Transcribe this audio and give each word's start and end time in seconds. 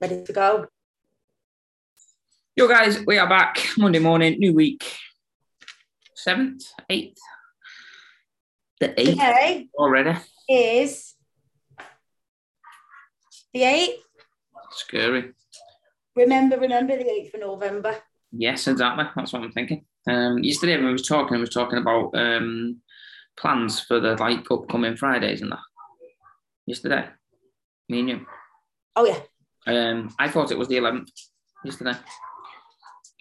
ready 0.00 0.22
to 0.24 0.32
go. 0.32 0.66
Yo, 2.56 2.66
guys, 2.68 3.04
we 3.06 3.18
are 3.18 3.28
back 3.28 3.64
Monday 3.78 3.98
morning, 3.98 4.38
new 4.38 4.54
week, 4.54 4.84
seventh, 6.14 6.62
eighth, 6.88 7.18
the 8.80 8.98
eighth 8.98 9.10
Today 9.10 9.68
already. 9.76 10.18
is 10.48 11.14
the 13.52 13.60
8th. 13.62 13.94
Scary. 14.72 15.32
Remember, 16.16 16.58
remember 16.58 16.96
the 16.96 17.04
8th 17.04 17.34
of 17.34 17.40
November. 17.40 17.96
Yes, 18.32 18.66
exactly. 18.68 19.04
That's 19.16 19.32
what 19.32 19.42
I'm 19.42 19.52
thinking. 19.52 19.84
Um, 20.08 20.38
yesterday 20.38 20.76
when 20.76 20.86
we 20.86 20.92
was 20.92 21.06
talking, 21.06 21.36
I 21.36 21.40
was 21.40 21.50
talking 21.50 21.78
about 21.78 22.10
um 22.14 22.80
plans 23.36 23.80
for 23.80 24.00
the 24.00 24.16
like 24.16 24.50
upcoming 24.50 24.96
Fridays 24.96 25.40
and 25.42 25.52
that. 25.52 25.58
Yesterday, 26.66 27.08
me 27.88 28.00
and 28.00 28.08
you. 28.08 28.26
Oh, 28.96 29.04
yeah. 29.04 29.18
Um, 29.66 30.14
I 30.18 30.28
thought 30.28 30.50
it 30.50 30.58
was 30.58 30.68
the 30.68 30.76
11th 30.76 31.10
yesterday. 31.64 31.94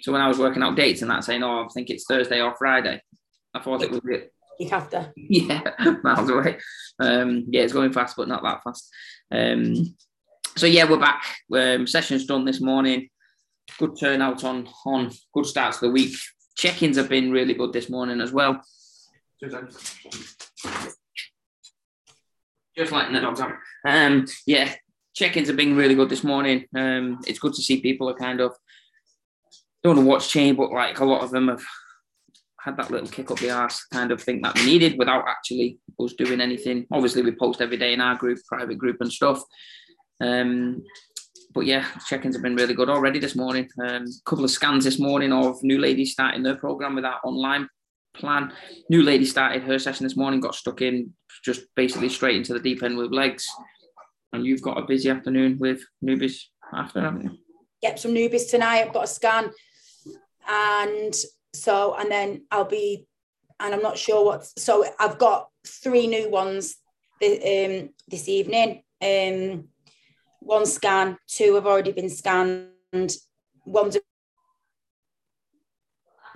So 0.02 0.12
when 0.12 0.22
I 0.22 0.28
was 0.28 0.40
working 0.40 0.64
out 0.64 0.76
dates 0.76 1.02
and 1.02 1.12
that, 1.12 1.24
saying, 1.24 1.44
"Oh, 1.44 1.66
I 1.66 1.68
think 1.74 1.90
it's 1.90 2.06
Thursday 2.06 2.42
or 2.42 2.56
Friday," 2.56 3.02
I 3.54 3.60
thought 3.60 3.84
it 3.84 3.92
was 3.92 4.02
it. 4.06 4.34
You'd 4.60 4.72
have 4.72 4.90
to. 4.92 5.12
Yeah, 5.18 5.62
miles 6.04 6.30
away. 6.30 6.58
Um, 7.00 7.46
yeah, 7.50 7.62
it's 7.62 7.74
going 7.74 7.92
fast, 7.92 8.16
but 8.16 8.28
not 8.28 8.44
that 8.44 8.64
fast. 8.64 8.90
Um, 9.32 9.96
so 10.56 10.66
yeah, 10.66 10.90
we're 10.90 11.00
back. 11.00 11.24
Um, 11.54 11.86
session's 11.88 12.26
done 12.26 12.46
this 12.46 12.62
morning. 12.62 13.10
Good 13.78 14.00
turnout 14.00 14.44
on 14.44 14.68
on 14.86 15.12
good 15.34 15.46
start 15.46 15.76
to 15.76 15.82
the 15.82 15.92
week. 15.92 16.16
Check-ins 16.58 16.98
have 16.98 17.10
been 17.10 17.32
really 17.32 17.54
good 17.54 17.72
this 17.72 17.90
morning 17.90 18.20
as 18.20 18.32
well. 18.32 18.62
Just 22.76 22.92
letting 22.92 23.14
the 23.14 23.22
dogs 23.22 23.42
out. 23.42 23.54
Um, 23.86 24.26
yeah, 24.46 24.74
check-ins 25.20 25.50
have 25.50 25.58
been 25.58 25.76
really 25.76 25.96
good 25.96 26.08
this 26.08 26.24
morning. 26.24 26.64
Um, 26.74 27.20
it's 27.28 27.40
good 27.40 27.54
to 27.54 27.62
see 27.62 27.82
people 27.82 28.10
are 28.10 28.16
kind 28.16 28.40
of 28.40 28.56
don't 29.84 29.98
know 29.98 30.06
what's 30.06 30.32
changed, 30.32 30.58
but 30.58 30.72
like 30.72 31.00
a 31.00 31.06
lot 31.06 31.24
of 31.24 31.32
them 31.32 31.50
have 31.50 31.64
had 32.62 32.78
that 32.78 32.90
little 32.90 33.08
kick 33.08 33.30
up 33.30 33.40
the 33.40 33.52
arse 33.52 33.86
kind 33.92 34.12
of 34.12 34.22
thing 34.22 34.42
that 34.42 34.56
we 34.56 34.66
needed 34.66 34.98
without 34.98 35.26
actually 35.28 35.78
us 36.00 36.14
doing 36.14 36.40
anything. 36.40 36.86
Obviously, 36.92 37.22
we 37.22 37.32
post 37.32 37.62
every 37.62 37.76
day 37.76 37.92
in 37.92 38.00
our 38.00 38.16
group, 38.16 38.40
private 38.48 38.78
group, 38.78 38.98
and 39.02 39.12
stuff. 39.12 39.44
Um, 40.22 40.84
but 41.54 41.66
yeah, 41.66 41.86
check-ins 42.08 42.36
have 42.36 42.44
been 42.44 42.56
really 42.56 42.74
good 42.74 42.90
already 42.90 43.20
this 43.20 43.36
morning. 43.36 43.68
A 43.82 43.98
um, 43.98 44.06
couple 44.26 44.46
of 44.46 44.52
scans 44.52 44.86
this 44.86 45.00
morning 45.00 45.34
of 45.34 45.62
new 45.64 45.80
ladies 45.80 46.14
starting 46.14 46.44
their 46.44 46.56
program 46.56 46.96
with 46.96 47.06
our 47.06 47.20
online 47.26 47.68
plan. 48.14 48.54
New 48.90 49.04
lady 49.04 49.26
started 49.26 49.64
her 49.64 49.80
session 49.80 50.06
this 50.06 50.18
morning, 50.18 50.40
got 50.40 50.56
stuck 50.56 50.82
in 50.82 51.14
just 51.44 51.64
basically 51.76 52.10
straight 52.10 52.38
into 52.38 52.54
the 52.54 52.60
deep 52.60 52.84
end 52.84 52.98
with 52.98 53.12
legs. 53.12 53.46
And 54.32 54.46
you've 54.46 54.62
got 54.62 54.78
a 54.78 54.86
busy 54.86 55.10
afternoon 55.10 55.58
with 55.60 55.82
newbies 56.04 56.44
after, 56.74 57.02
haven't 57.02 57.24
you? 57.24 57.38
Yep, 57.82 58.00
some 58.00 58.12
newbies 58.12 58.50
tonight. 58.50 58.82
I've 58.82 58.94
got 58.94 59.06
a 59.06 59.08
scan. 59.08 59.52
And 60.48 61.14
so, 61.54 61.96
and 61.96 62.12
then 62.12 62.46
I'll 62.52 62.66
be, 62.66 63.08
and 63.60 63.74
I'm 63.74 63.82
not 63.82 63.98
sure 63.98 64.26
what, 64.26 64.46
so 64.58 64.86
I've 65.00 65.18
got 65.18 65.50
three 65.66 66.08
new 66.08 66.30
ones 66.30 66.76
um, 67.24 67.90
this 68.08 68.28
evening. 68.28 68.84
Um, 69.02 69.70
one 70.40 70.66
scan, 70.66 71.18
two 71.28 71.56
have 71.56 71.68
already 71.68 71.92
been 71.92 72.10
scanned. 72.10 73.12
One's 73.66 73.96
a 73.96 74.00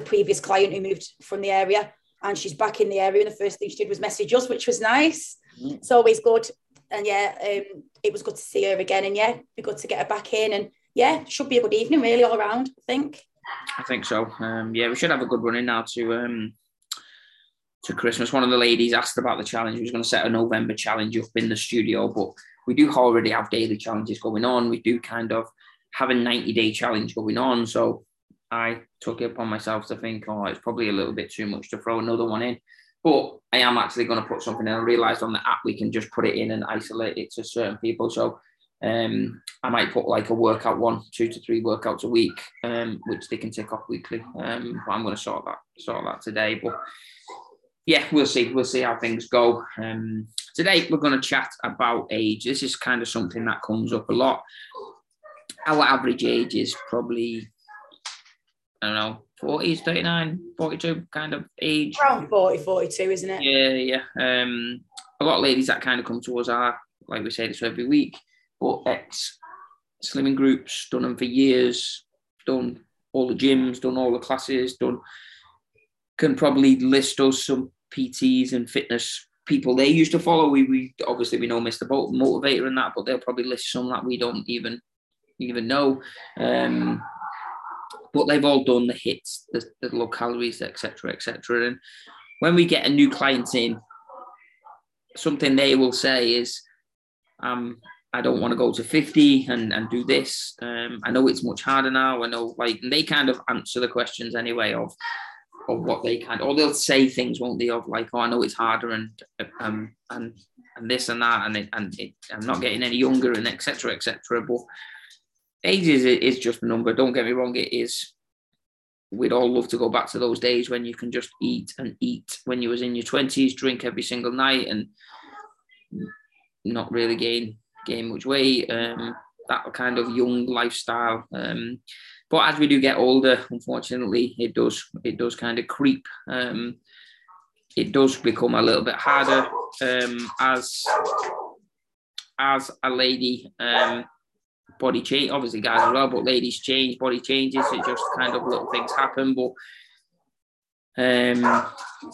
previous 0.04 0.40
client 0.40 0.74
who 0.74 0.82
moved 0.82 1.08
from 1.22 1.42
the 1.42 1.52
area 1.52 1.92
and 2.22 2.38
she's 2.38 2.54
back 2.54 2.82
in 2.82 2.90
the 2.90 3.00
area. 3.00 3.24
And 3.24 3.32
the 3.32 3.36
first 3.36 3.60
thing 3.60 3.70
she 3.70 3.76
did 3.76 3.90
was 3.90 4.00
message 4.00 4.34
us, 4.34 4.50
which 4.50 4.68
was 4.68 4.82
nice. 4.82 5.38
Mm. 5.62 5.76
It's 5.76 5.92
always 5.92 6.20
good. 6.20 6.50
And 6.94 7.06
yeah, 7.06 7.36
um, 7.42 7.84
it 8.04 8.14
was 8.14 8.24
good 8.24 8.36
to 8.36 8.42
see 8.42 8.64
her 8.66 8.78
again. 8.78 9.06
And 9.06 9.16
yeah, 9.16 9.38
be 9.56 9.64
good 9.64 9.78
to 9.78 9.88
get 9.88 10.00
her 10.00 10.08
back 10.08 10.34
in. 10.34 10.54
And 10.54 10.70
yeah, 10.94 11.24
should 11.26 11.50
be 11.50 11.58
a 11.58 11.62
good 11.62 11.74
evening, 11.74 12.02
really, 12.02 12.24
all 12.24 12.38
around, 12.38 12.70
I 12.70 12.82
think. 12.88 13.22
I 13.78 13.84
think 13.84 14.06
so. 14.06 14.28
Um, 14.40 14.74
yeah, 14.76 14.88
we 14.88 14.96
should 14.96 15.12
have 15.12 15.22
a 15.22 15.26
good 15.26 15.44
run 15.44 15.56
in 15.56 15.66
now 15.66 15.84
to 15.94 16.14
um, 16.14 16.54
to 17.84 17.94
Christmas. 17.94 18.32
One 18.32 18.44
of 18.44 18.50
the 18.50 18.58
ladies 18.58 18.94
asked 18.94 19.18
about 19.18 19.38
the 19.38 19.44
challenge. 19.44 19.76
We 19.76 19.82
was 19.82 19.92
going 19.92 20.04
to 20.04 20.10
set 20.10 20.26
a 20.26 20.30
November 20.30 20.74
challenge 20.74 21.18
up 21.18 21.26
in 21.36 21.50
the 21.50 21.56
studio, 21.56 22.08
but 22.08 22.32
we 22.68 22.74
do 22.74 22.92
already 22.92 23.32
have 23.32 23.50
daily 23.50 23.78
challenges 23.78 24.20
going 24.20 24.46
on. 24.46 24.70
We 24.70 24.82
do 24.82 25.00
kind 25.00 25.32
of 25.32 25.48
have 25.94 26.10
a 26.10 26.14
90 26.14 26.54
day 26.54 26.72
challenge 26.72 27.16
going 27.16 27.38
on. 27.38 27.66
So 27.66 28.06
I 28.52 28.82
took 29.02 29.22
it 29.22 29.32
upon 29.32 29.48
myself 29.48 29.88
to 29.88 29.96
think, 29.96 30.26
oh, 30.28 30.46
it's 30.46 30.60
probably 30.60 30.90
a 30.90 30.94
little 30.94 31.14
bit 31.14 31.32
too 31.32 31.48
much 31.48 31.70
to 31.70 31.78
throw 31.78 32.00
another 32.00 32.26
one 32.26 32.42
in. 32.42 32.58
But 33.04 33.38
I 33.52 33.58
am 33.58 33.78
actually 33.78 34.06
going 34.06 34.22
to 34.22 34.28
put 34.28 34.42
something 34.42 34.66
in. 34.66 34.74
I 34.74 34.78
realized 34.78 35.24
on 35.24 35.34
the 35.34 35.40
app 35.40 35.60
we 35.66 35.78
can 35.78 35.92
just 35.92 36.10
put 36.12 36.26
it 36.26 36.36
in 36.36 36.52
and 36.52 36.64
isolate 36.64 37.18
it 37.18 37.32
to 37.32 37.44
certain 37.44 37.78
people. 37.78 38.10
So 38.10 38.40
um, 38.84 39.42
I 39.62 39.70
might 39.70 39.94
put 39.94 40.08
like 40.08 40.30
a 40.30 40.34
workout 40.34 40.78
one, 40.78 41.04
two 41.12 41.28
to 41.28 41.40
three 41.40 41.62
workouts 41.62 42.04
a 42.04 42.08
week, 42.08 42.40
um, 42.64 43.02
which 43.08 43.28
they 43.30 43.38
can 43.38 43.52
tick 43.52 43.72
off 43.72 43.84
weekly. 43.90 44.24
Um, 44.40 44.82
but 44.86 44.92
I'm 44.92 45.04
going 45.04 45.16
to 45.16 45.22
sort 45.22 45.46
that 45.46 45.60
sort 45.80 46.04
that 46.06 46.22
today. 46.22 46.56
But 46.56 46.80
yeah, 47.86 48.06
we'll 48.12 48.26
see. 48.26 48.54
We'll 48.54 48.66
see 48.66 48.82
how 48.82 48.98
things 48.98 49.28
go. 49.28 49.64
Um, 49.78 50.28
today 50.56 50.88
we're 50.90 50.98
going 50.98 51.20
to 51.20 51.28
chat 51.28 51.50
about 51.64 52.08
age. 52.12 52.46
This 52.46 52.64
is 52.64 52.76
kind 52.76 53.02
of 53.02 53.08
something 53.08 53.46
that 53.46 53.62
comes 53.62 53.94
up 53.94 54.10
a 54.10 54.14
lot. 54.14 54.44
Our 55.68 55.84
average 55.84 56.24
age 56.24 56.56
is 56.56 56.76
probably, 56.90 57.48
I 58.82 58.88
don't 58.88 58.96
know, 58.96 59.24
40s, 59.44 59.84
39, 59.84 60.40
42 60.58 61.08
kind 61.12 61.34
of 61.34 61.46
age. 61.62 61.98
Around 62.02 62.30
40, 62.30 62.58
42, 62.60 63.12
isn't 63.12 63.30
it? 63.30 63.44
Yeah, 63.44 63.70
yeah. 63.70 64.42
Um, 64.42 64.82
a 65.20 65.26
lot 65.26 65.38
of 65.38 65.44
ladies 65.44 65.68
that 65.68 65.82
kind 65.82 66.00
of 66.00 66.06
come 66.06 66.22
to 66.22 66.40
us 66.40 66.50
are, 66.50 66.78
like 67.08 67.24
we 67.24 67.30
say 67.30 67.48
this 67.48 67.64
every 67.64 67.88
week, 67.88 68.18
but 68.60 68.82
ex 68.86 69.38
slimming 70.04 70.36
groups, 70.36 70.88
done 70.92 71.04
them 71.04 71.18
for 71.18 71.26
years, 71.26 72.06
done 72.46 72.82
all 73.14 73.28
the 73.28 73.36
gyms, 73.36 73.80
done 73.80 73.98
all 73.98 74.12
the 74.12 74.20
classes, 74.20 74.76
done 74.78 75.00
can 76.18 76.36
probably 76.36 76.78
list 76.80 77.20
us 77.20 77.46
some 77.46 77.72
PTs 77.94 78.54
and 78.54 78.70
fitness 78.70 79.28
people 79.46 79.76
they 79.76 79.88
used 79.88 80.12
to 80.12 80.20
follow. 80.20 80.48
We, 80.50 80.64
we 80.64 80.96
obviously 81.08 81.40
we 81.40 81.48
know 81.48 81.60
Mr. 81.60 81.88
Bolt 81.88 82.14
motivator 82.14 82.68
and 82.68 82.78
that, 82.78 82.94
but 82.96 83.06
they'll 83.06 83.20
probably 83.20 83.44
list 83.44 83.72
some 83.72 83.90
that 83.90 84.06
we 84.06 84.18
don't 84.18 84.44
even 84.48 84.80
even 85.40 85.68
know. 85.68 86.02
Um, 86.38 87.02
but 88.14 88.28
they've 88.28 88.46
all 88.46 88.64
done 88.64 88.88
the 88.88 88.94
HIITs, 88.94 89.46
the, 89.52 89.66
the 89.82 89.96
low 89.96 90.08
calories, 90.08 90.62
etc., 90.62 91.12
etc. 91.12 91.68
And 91.68 91.80
when 92.40 92.56
we 92.56 92.66
get 92.66 92.86
a 92.86 92.90
new 92.90 93.10
client 93.10 93.54
in, 93.56 93.80
something 95.18 95.56
they 95.56 95.76
will 95.76 95.92
say 95.92 96.34
is, 96.34 96.62
um, 97.42 97.80
I 98.14 98.22
don't 98.22 98.40
want 98.40 98.52
to 98.52 98.58
go 98.58 98.72
to 98.72 98.84
50 98.84 99.48
and, 99.50 99.74
and 99.74 99.90
do 99.90 100.04
this. 100.04 100.56
Um, 100.62 101.00
I 101.04 101.10
know 101.10 101.28
it's 101.28 101.44
much 101.44 101.64
harder 101.64 101.90
now. 101.90 102.24
I 102.24 102.28
know, 102.28 102.54
like, 102.58 102.80
they 102.90 103.02
kind 103.02 103.30
of 103.30 103.42
answer 103.50 103.80
the 103.80 103.88
questions 103.88 104.36
anyway 104.36 104.74
of, 104.74 104.94
of 105.68 105.82
what 105.82 106.04
they 106.04 106.18
can, 106.18 106.42
or 106.42 106.56
they'll 106.56 106.74
say 106.74 107.10
things, 107.10 107.40
won't 107.40 107.60
they, 107.60 107.70
of 107.70 107.88
like, 107.88 108.10
oh, 108.14 108.20
I 108.20 108.30
know 108.30 108.44
it's 108.44 108.54
harder 108.54 108.92
and 108.92 109.10
um 109.60 109.96
and 110.10 110.38
and 110.76 110.90
this 110.90 111.10
and 111.10 111.22
that, 111.22 111.46
and 111.46 111.58
it, 111.58 111.70
and 111.74 111.94
it, 112.00 112.14
I'm 112.32 112.46
not 112.46 112.62
getting 112.62 112.84
any 112.84 112.98
younger, 112.98 113.32
and 113.32 113.48
etc. 113.48 113.94
etc. 113.94 114.42
But 114.42 114.58
age 115.64 115.88
is 115.88 116.06
is 116.06 116.40
just 116.40 116.64
a 116.64 116.68
number. 116.68 116.94
Don't 116.94 117.14
get 117.14 117.26
me 117.26 117.32
wrong, 117.32 117.56
it 117.56 117.74
is. 117.74 118.14
We'd 119.12 119.32
all 119.32 119.52
love 119.52 119.68
to 119.70 119.78
go 119.78 119.90
back 119.90 120.10
to 120.12 120.20
those 120.20 120.40
days 120.40 120.70
when 120.70 120.86
you 120.86 120.96
can 120.96 121.12
just 121.12 121.30
eat 121.42 121.74
and 121.78 121.96
eat 122.00 122.40
when 122.46 122.62
you 122.62 122.70
was 122.70 122.82
in 122.82 122.96
your 122.96 123.04
twenties, 123.04 123.54
drink 123.54 123.86
every 123.86 124.02
single 124.02 124.32
night, 124.32 124.68
and 124.68 124.88
not 126.66 126.92
really 126.92 127.16
gain 127.16 127.58
gain 127.86 128.10
much 128.10 128.26
weight. 128.26 128.70
Um, 128.72 129.16
that 129.50 129.74
kind 129.74 129.98
of 130.00 130.16
young 130.16 130.46
lifestyle. 130.46 131.26
Um, 131.34 131.80
but 132.30 132.50
as 132.52 132.60
we 132.60 132.68
do 132.68 132.80
get 132.80 132.98
older, 132.98 133.46
unfortunately, 133.52 134.36
it 134.38 134.56
does 134.56 134.84
it 135.04 135.18
does 135.18 135.36
kind 135.36 135.60
of 135.60 135.68
creep. 135.68 136.06
Um, 136.28 136.78
it 137.76 137.92
does 137.92 138.18
become 138.18 138.56
a 138.56 138.62
little 138.62 138.84
bit 138.84 138.96
harder 138.96 139.48
um, 139.82 140.30
as 140.40 140.84
as 142.40 142.72
a 142.84 142.90
lady. 142.90 143.52
Um, 143.60 144.06
body 144.80 145.02
change, 145.02 145.32
obviously, 145.32 145.62
guys 145.62 145.82
as 145.82 145.94
well, 145.94 146.08
but 146.08 146.24
ladies 146.24 146.60
change, 146.60 146.98
body 146.98 147.20
changes. 147.20 147.66
It 147.72 147.86
just 147.86 148.04
kind 148.18 148.36
of 148.36 148.44
little 148.44 148.70
things 148.72 148.92
happen, 148.96 149.36
but. 149.36 149.52
Um, 150.96 151.42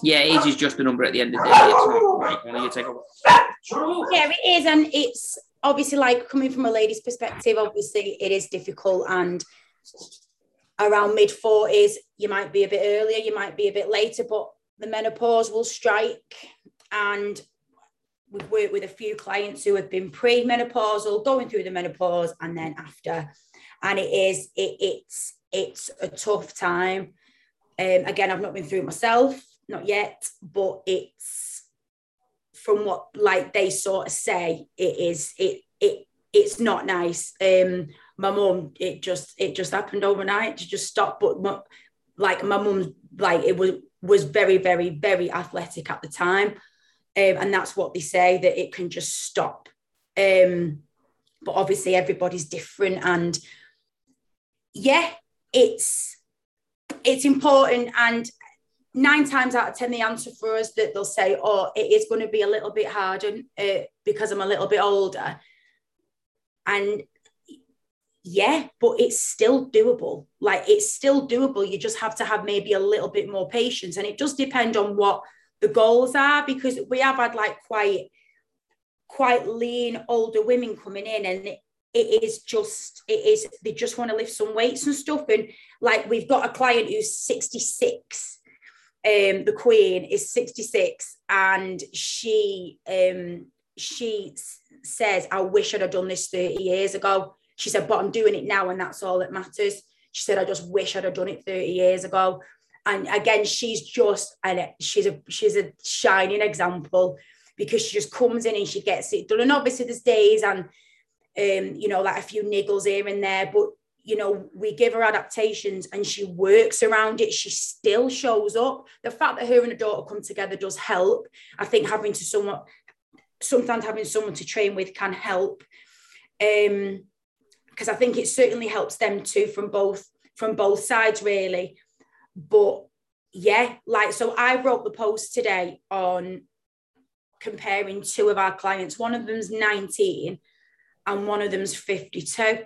yeah, 0.03 0.19
age 0.19 0.45
is 0.45 0.55
just 0.55 0.79
a 0.79 0.83
number 0.83 1.03
at 1.03 1.11
the 1.11 1.19
end 1.19 1.35
of 1.35 1.41
the 1.41 1.49
day. 1.49 1.51
It's 1.53 1.85
not 1.85 2.19
right. 2.19 2.39
Yeah, 4.11 4.29
it 4.31 4.47
is, 4.47 4.65
and 4.65 4.87
it's 4.93 5.37
obviously 5.61 5.97
like 5.97 6.29
coming 6.29 6.49
from 6.49 6.65
a 6.65 6.71
lady's 6.71 7.01
perspective. 7.01 7.57
Obviously, 7.57 8.15
it 8.21 8.31
is 8.31 8.47
difficult, 8.47 9.05
and 9.09 9.43
around 10.79 11.15
mid 11.15 11.29
40s, 11.29 11.95
you 12.17 12.29
might 12.29 12.53
be 12.53 12.63
a 12.63 12.69
bit 12.69 12.81
earlier, 12.83 13.17
you 13.17 13.35
might 13.35 13.57
be 13.57 13.67
a 13.67 13.73
bit 13.73 13.89
later, 13.89 14.23
but 14.27 14.49
the 14.79 14.87
menopause 14.87 15.51
will 15.51 15.65
strike. 15.65 16.35
And 16.91 17.39
we've 18.31 18.49
worked 18.51 18.73
with 18.73 18.83
a 18.83 18.87
few 18.87 19.15
clients 19.15 19.63
who 19.63 19.75
have 19.75 19.89
been 19.89 20.09
pre-menopausal, 20.09 21.25
going 21.25 21.49
through 21.49 21.63
the 21.63 21.71
menopause, 21.71 22.33
and 22.41 22.57
then 22.57 22.75
after. 22.77 23.31
And 23.81 23.99
it 23.99 24.11
is, 24.11 24.49
it, 24.55 24.77
it's 24.79 25.33
it's 25.51 25.89
a 26.01 26.07
tough 26.07 26.53
time. 26.53 27.13
Um, 27.79 28.05
again, 28.05 28.29
I've 28.29 28.41
not 28.41 28.53
been 28.53 28.65
through 28.65 28.79
it 28.79 28.85
myself, 28.85 29.41
not 29.67 29.87
yet, 29.87 30.29
but 30.41 30.81
it's 30.85 31.63
from 32.53 32.85
what 32.85 33.07
like 33.15 33.53
they 33.53 33.69
sort 33.69 34.07
of 34.07 34.13
say, 34.13 34.67
it 34.77 34.99
is 34.99 35.33
it 35.37 35.61
it 35.79 36.07
it's 36.33 36.59
not 36.59 36.85
nice. 36.85 37.33
Um, 37.41 37.87
my 38.17 38.31
mum, 38.31 38.73
it 38.79 39.01
just 39.01 39.33
it 39.37 39.55
just 39.55 39.71
happened 39.71 40.03
overnight 40.03 40.57
to 40.57 40.67
just 40.67 40.87
stop. 40.87 41.19
But 41.19 41.41
my, 41.41 41.59
like 42.17 42.43
my 42.43 42.57
mum, 42.57 42.95
like 43.17 43.43
it 43.43 43.57
was 43.57 43.71
was 44.01 44.23
very 44.25 44.57
very 44.57 44.89
very 44.89 45.31
athletic 45.31 45.89
at 45.89 46.01
the 46.01 46.09
time, 46.09 46.55
um, 47.19 47.37
and 47.41 47.53
that's 47.53 47.75
what 47.75 47.93
they 47.93 47.99
say 47.99 48.37
that 48.37 48.59
it 48.59 48.73
can 48.73 48.89
just 48.89 49.23
stop. 49.23 49.67
Um, 50.17 50.83
but 51.41 51.53
obviously 51.53 51.95
everybody's 51.95 52.45
different, 52.45 53.03
and 53.03 53.37
yeah, 54.73 55.09
it's 55.51 56.17
it's 57.03 57.25
important. 57.25 57.91
And 57.97 58.29
nine 58.93 59.29
times 59.29 59.53
out 59.55 59.69
of 59.69 59.75
ten 59.75 59.91
the 59.91 60.01
answer 60.01 60.31
for 60.31 60.55
us 60.55 60.73
that 60.73 60.93
they'll 60.93 61.05
say 61.05 61.37
oh 61.41 61.71
it 61.75 61.91
is 61.91 62.07
going 62.09 62.21
to 62.21 62.27
be 62.27 62.41
a 62.41 62.47
little 62.47 62.71
bit 62.71 62.87
harder 62.87 63.37
uh, 63.57 63.81
because 64.03 64.31
i'm 64.31 64.41
a 64.41 64.45
little 64.45 64.67
bit 64.67 64.81
older. 64.81 65.39
And 66.65 67.03
yeah 68.23 68.67
but 68.79 68.99
it's 68.99 69.21
still 69.21 69.69
doable. 69.69 70.25
Like 70.39 70.63
it's 70.67 70.93
still 70.93 71.27
doable. 71.27 71.69
You 71.69 71.77
just 71.77 71.99
have 71.99 72.15
to 72.15 72.25
have 72.25 72.45
maybe 72.45 72.73
a 72.73 72.79
little 72.79 73.09
bit 73.09 73.29
more 73.29 73.49
patience. 73.49 73.97
And 73.97 74.05
it 74.07 74.17
does 74.17 74.35
depend 74.35 74.75
on 74.77 74.95
what 74.95 75.23
the 75.61 75.67
goals 75.67 76.15
are 76.15 76.45
because 76.45 76.79
we 76.89 76.99
have 76.99 77.17
had 77.17 77.35
like 77.35 77.57
quite 77.67 78.09
quite 79.07 79.47
lean 79.47 80.03
older 80.07 80.41
women 80.41 80.77
coming 80.77 81.05
in 81.05 81.25
and 81.25 81.47
it, 81.93 82.23
is 82.23 82.43
just 82.43 83.01
it 83.07 83.25
is 83.25 83.47
they 83.63 83.73
just 83.73 83.97
want 83.97 84.11
to 84.11 84.15
lift 84.15 84.31
some 84.31 84.55
weights 84.55 84.85
and 84.85 84.95
stuff 84.95 85.27
and 85.29 85.49
like 85.81 86.07
we've 86.09 86.29
got 86.29 86.45
a 86.45 86.53
client 86.53 86.87
who's 86.87 87.17
66 87.17 88.39
um 89.05 89.45
the 89.45 89.55
queen 89.57 90.03
is 90.05 90.31
66 90.31 91.17
and 91.27 91.81
she 91.93 92.77
um 92.87 93.47
she 93.77 94.35
says 94.83 95.27
i 95.31 95.41
wish 95.41 95.73
i'd 95.73 95.81
have 95.81 95.89
done 95.89 96.07
this 96.07 96.27
30 96.29 96.61
years 96.61 96.95
ago. 96.95 97.35
She 97.55 97.69
said 97.69 97.87
but 97.87 97.99
i'm 97.99 98.11
doing 98.11 98.35
it 98.35 98.45
now 98.45 98.69
and 98.69 98.79
that's 98.79 99.03
all 99.03 99.19
that 99.19 99.33
matters. 99.33 99.81
She 100.11 100.23
said 100.23 100.37
i 100.37 100.45
just 100.45 100.69
wish 100.69 100.95
i'd 100.95 101.03
have 101.03 101.13
done 101.13 101.29
it 101.29 101.43
30 101.45 101.65
years 101.65 102.03
ago 102.03 102.41
and 102.85 103.07
again 103.07 103.45
she's 103.45 103.81
just 103.81 104.35
and 104.43 104.69
she's 104.79 105.05
a 105.05 105.21
she's 105.29 105.55
a 105.55 105.71
shining 105.83 106.41
example 106.41 107.17
because 107.57 107.85
she 107.85 107.93
just 107.93 108.11
comes 108.11 108.45
in 108.45 108.55
and 108.55 108.67
she 108.67 108.81
gets 108.81 109.11
it 109.13 109.27
done 109.27 109.41
and 109.41 109.51
obviously 109.51 109.85
there's 109.85 110.01
days 110.01 110.43
and 110.43 110.59
um 110.59 111.75
you 111.75 111.87
know 111.87 112.01
like 112.01 112.17
a 112.17 112.21
few 112.21 112.43
niggles 112.43 112.85
here 112.85 113.07
and 113.07 113.23
there 113.23 113.49
but 113.53 113.69
you 114.09 114.15
know, 114.15 114.49
we 114.55 114.73
give 114.73 114.93
her 114.93 115.03
adaptations 115.03 115.87
and 115.93 116.03
she 116.03 116.23
works 116.23 116.81
around 116.81 117.21
it. 117.21 117.31
She 117.31 117.51
still 117.51 118.09
shows 118.09 118.55
up. 118.55 118.87
The 119.03 119.11
fact 119.11 119.37
that 119.37 119.47
her 119.47 119.61
and 119.61 119.71
her 119.71 119.77
daughter 119.77 120.07
come 120.07 120.23
together 120.23 120.55
does 120.55 120.77
help. 120.77 121.27
I 121.59 121.65
think 121.65 121.87
having 121.87 122.13
to 122.13 122.23
someone, 122.23 122.61
sometimes 123.39 123.85
having 123.85 124.05
someone 124.05 124.33
to 124.33 124.45
train 124.45 124.73
with 124.73 124.95
can 124.95 125.13
help. 125.13 125.63
Um, 126.41 127.03
because 127.69 127.87
I 127.87 127.93
think 127.93 128.17
it 128.17 128.27
certainly 128.27 128.67
helps 128.67 128.97
them 128.97 129.21
too 129.21 129.45
from 129.45 129.69
both 129.69 130.09
from 130.35 130.55
both 130.55 130.83
sides, 130.83 131.21
really. 131.21 131.77
But 132.35 132.85
yeah, 133.33 133.75
like 133.85 134.13
so 134.13 134.33
I 134.37 134.61
wrote 134.61 134.83
the 134.83 134.91
post 134.91 135.33
today 135.33 135.81
on 135.91 136.43
comparing 137.39 138.01
two 138.01 138.29
of 138.29 138.37
our 138.37 138.55
clients. 138.55 138.99
One 138.99 139.13
of 139.13 139.25
them's 139.25 139.51
19 139.51 140.39
and 141.05 141.27
one 141.27 141.41
of 141.41 141.51
them's 141.51 141.75
52 141.75 142.65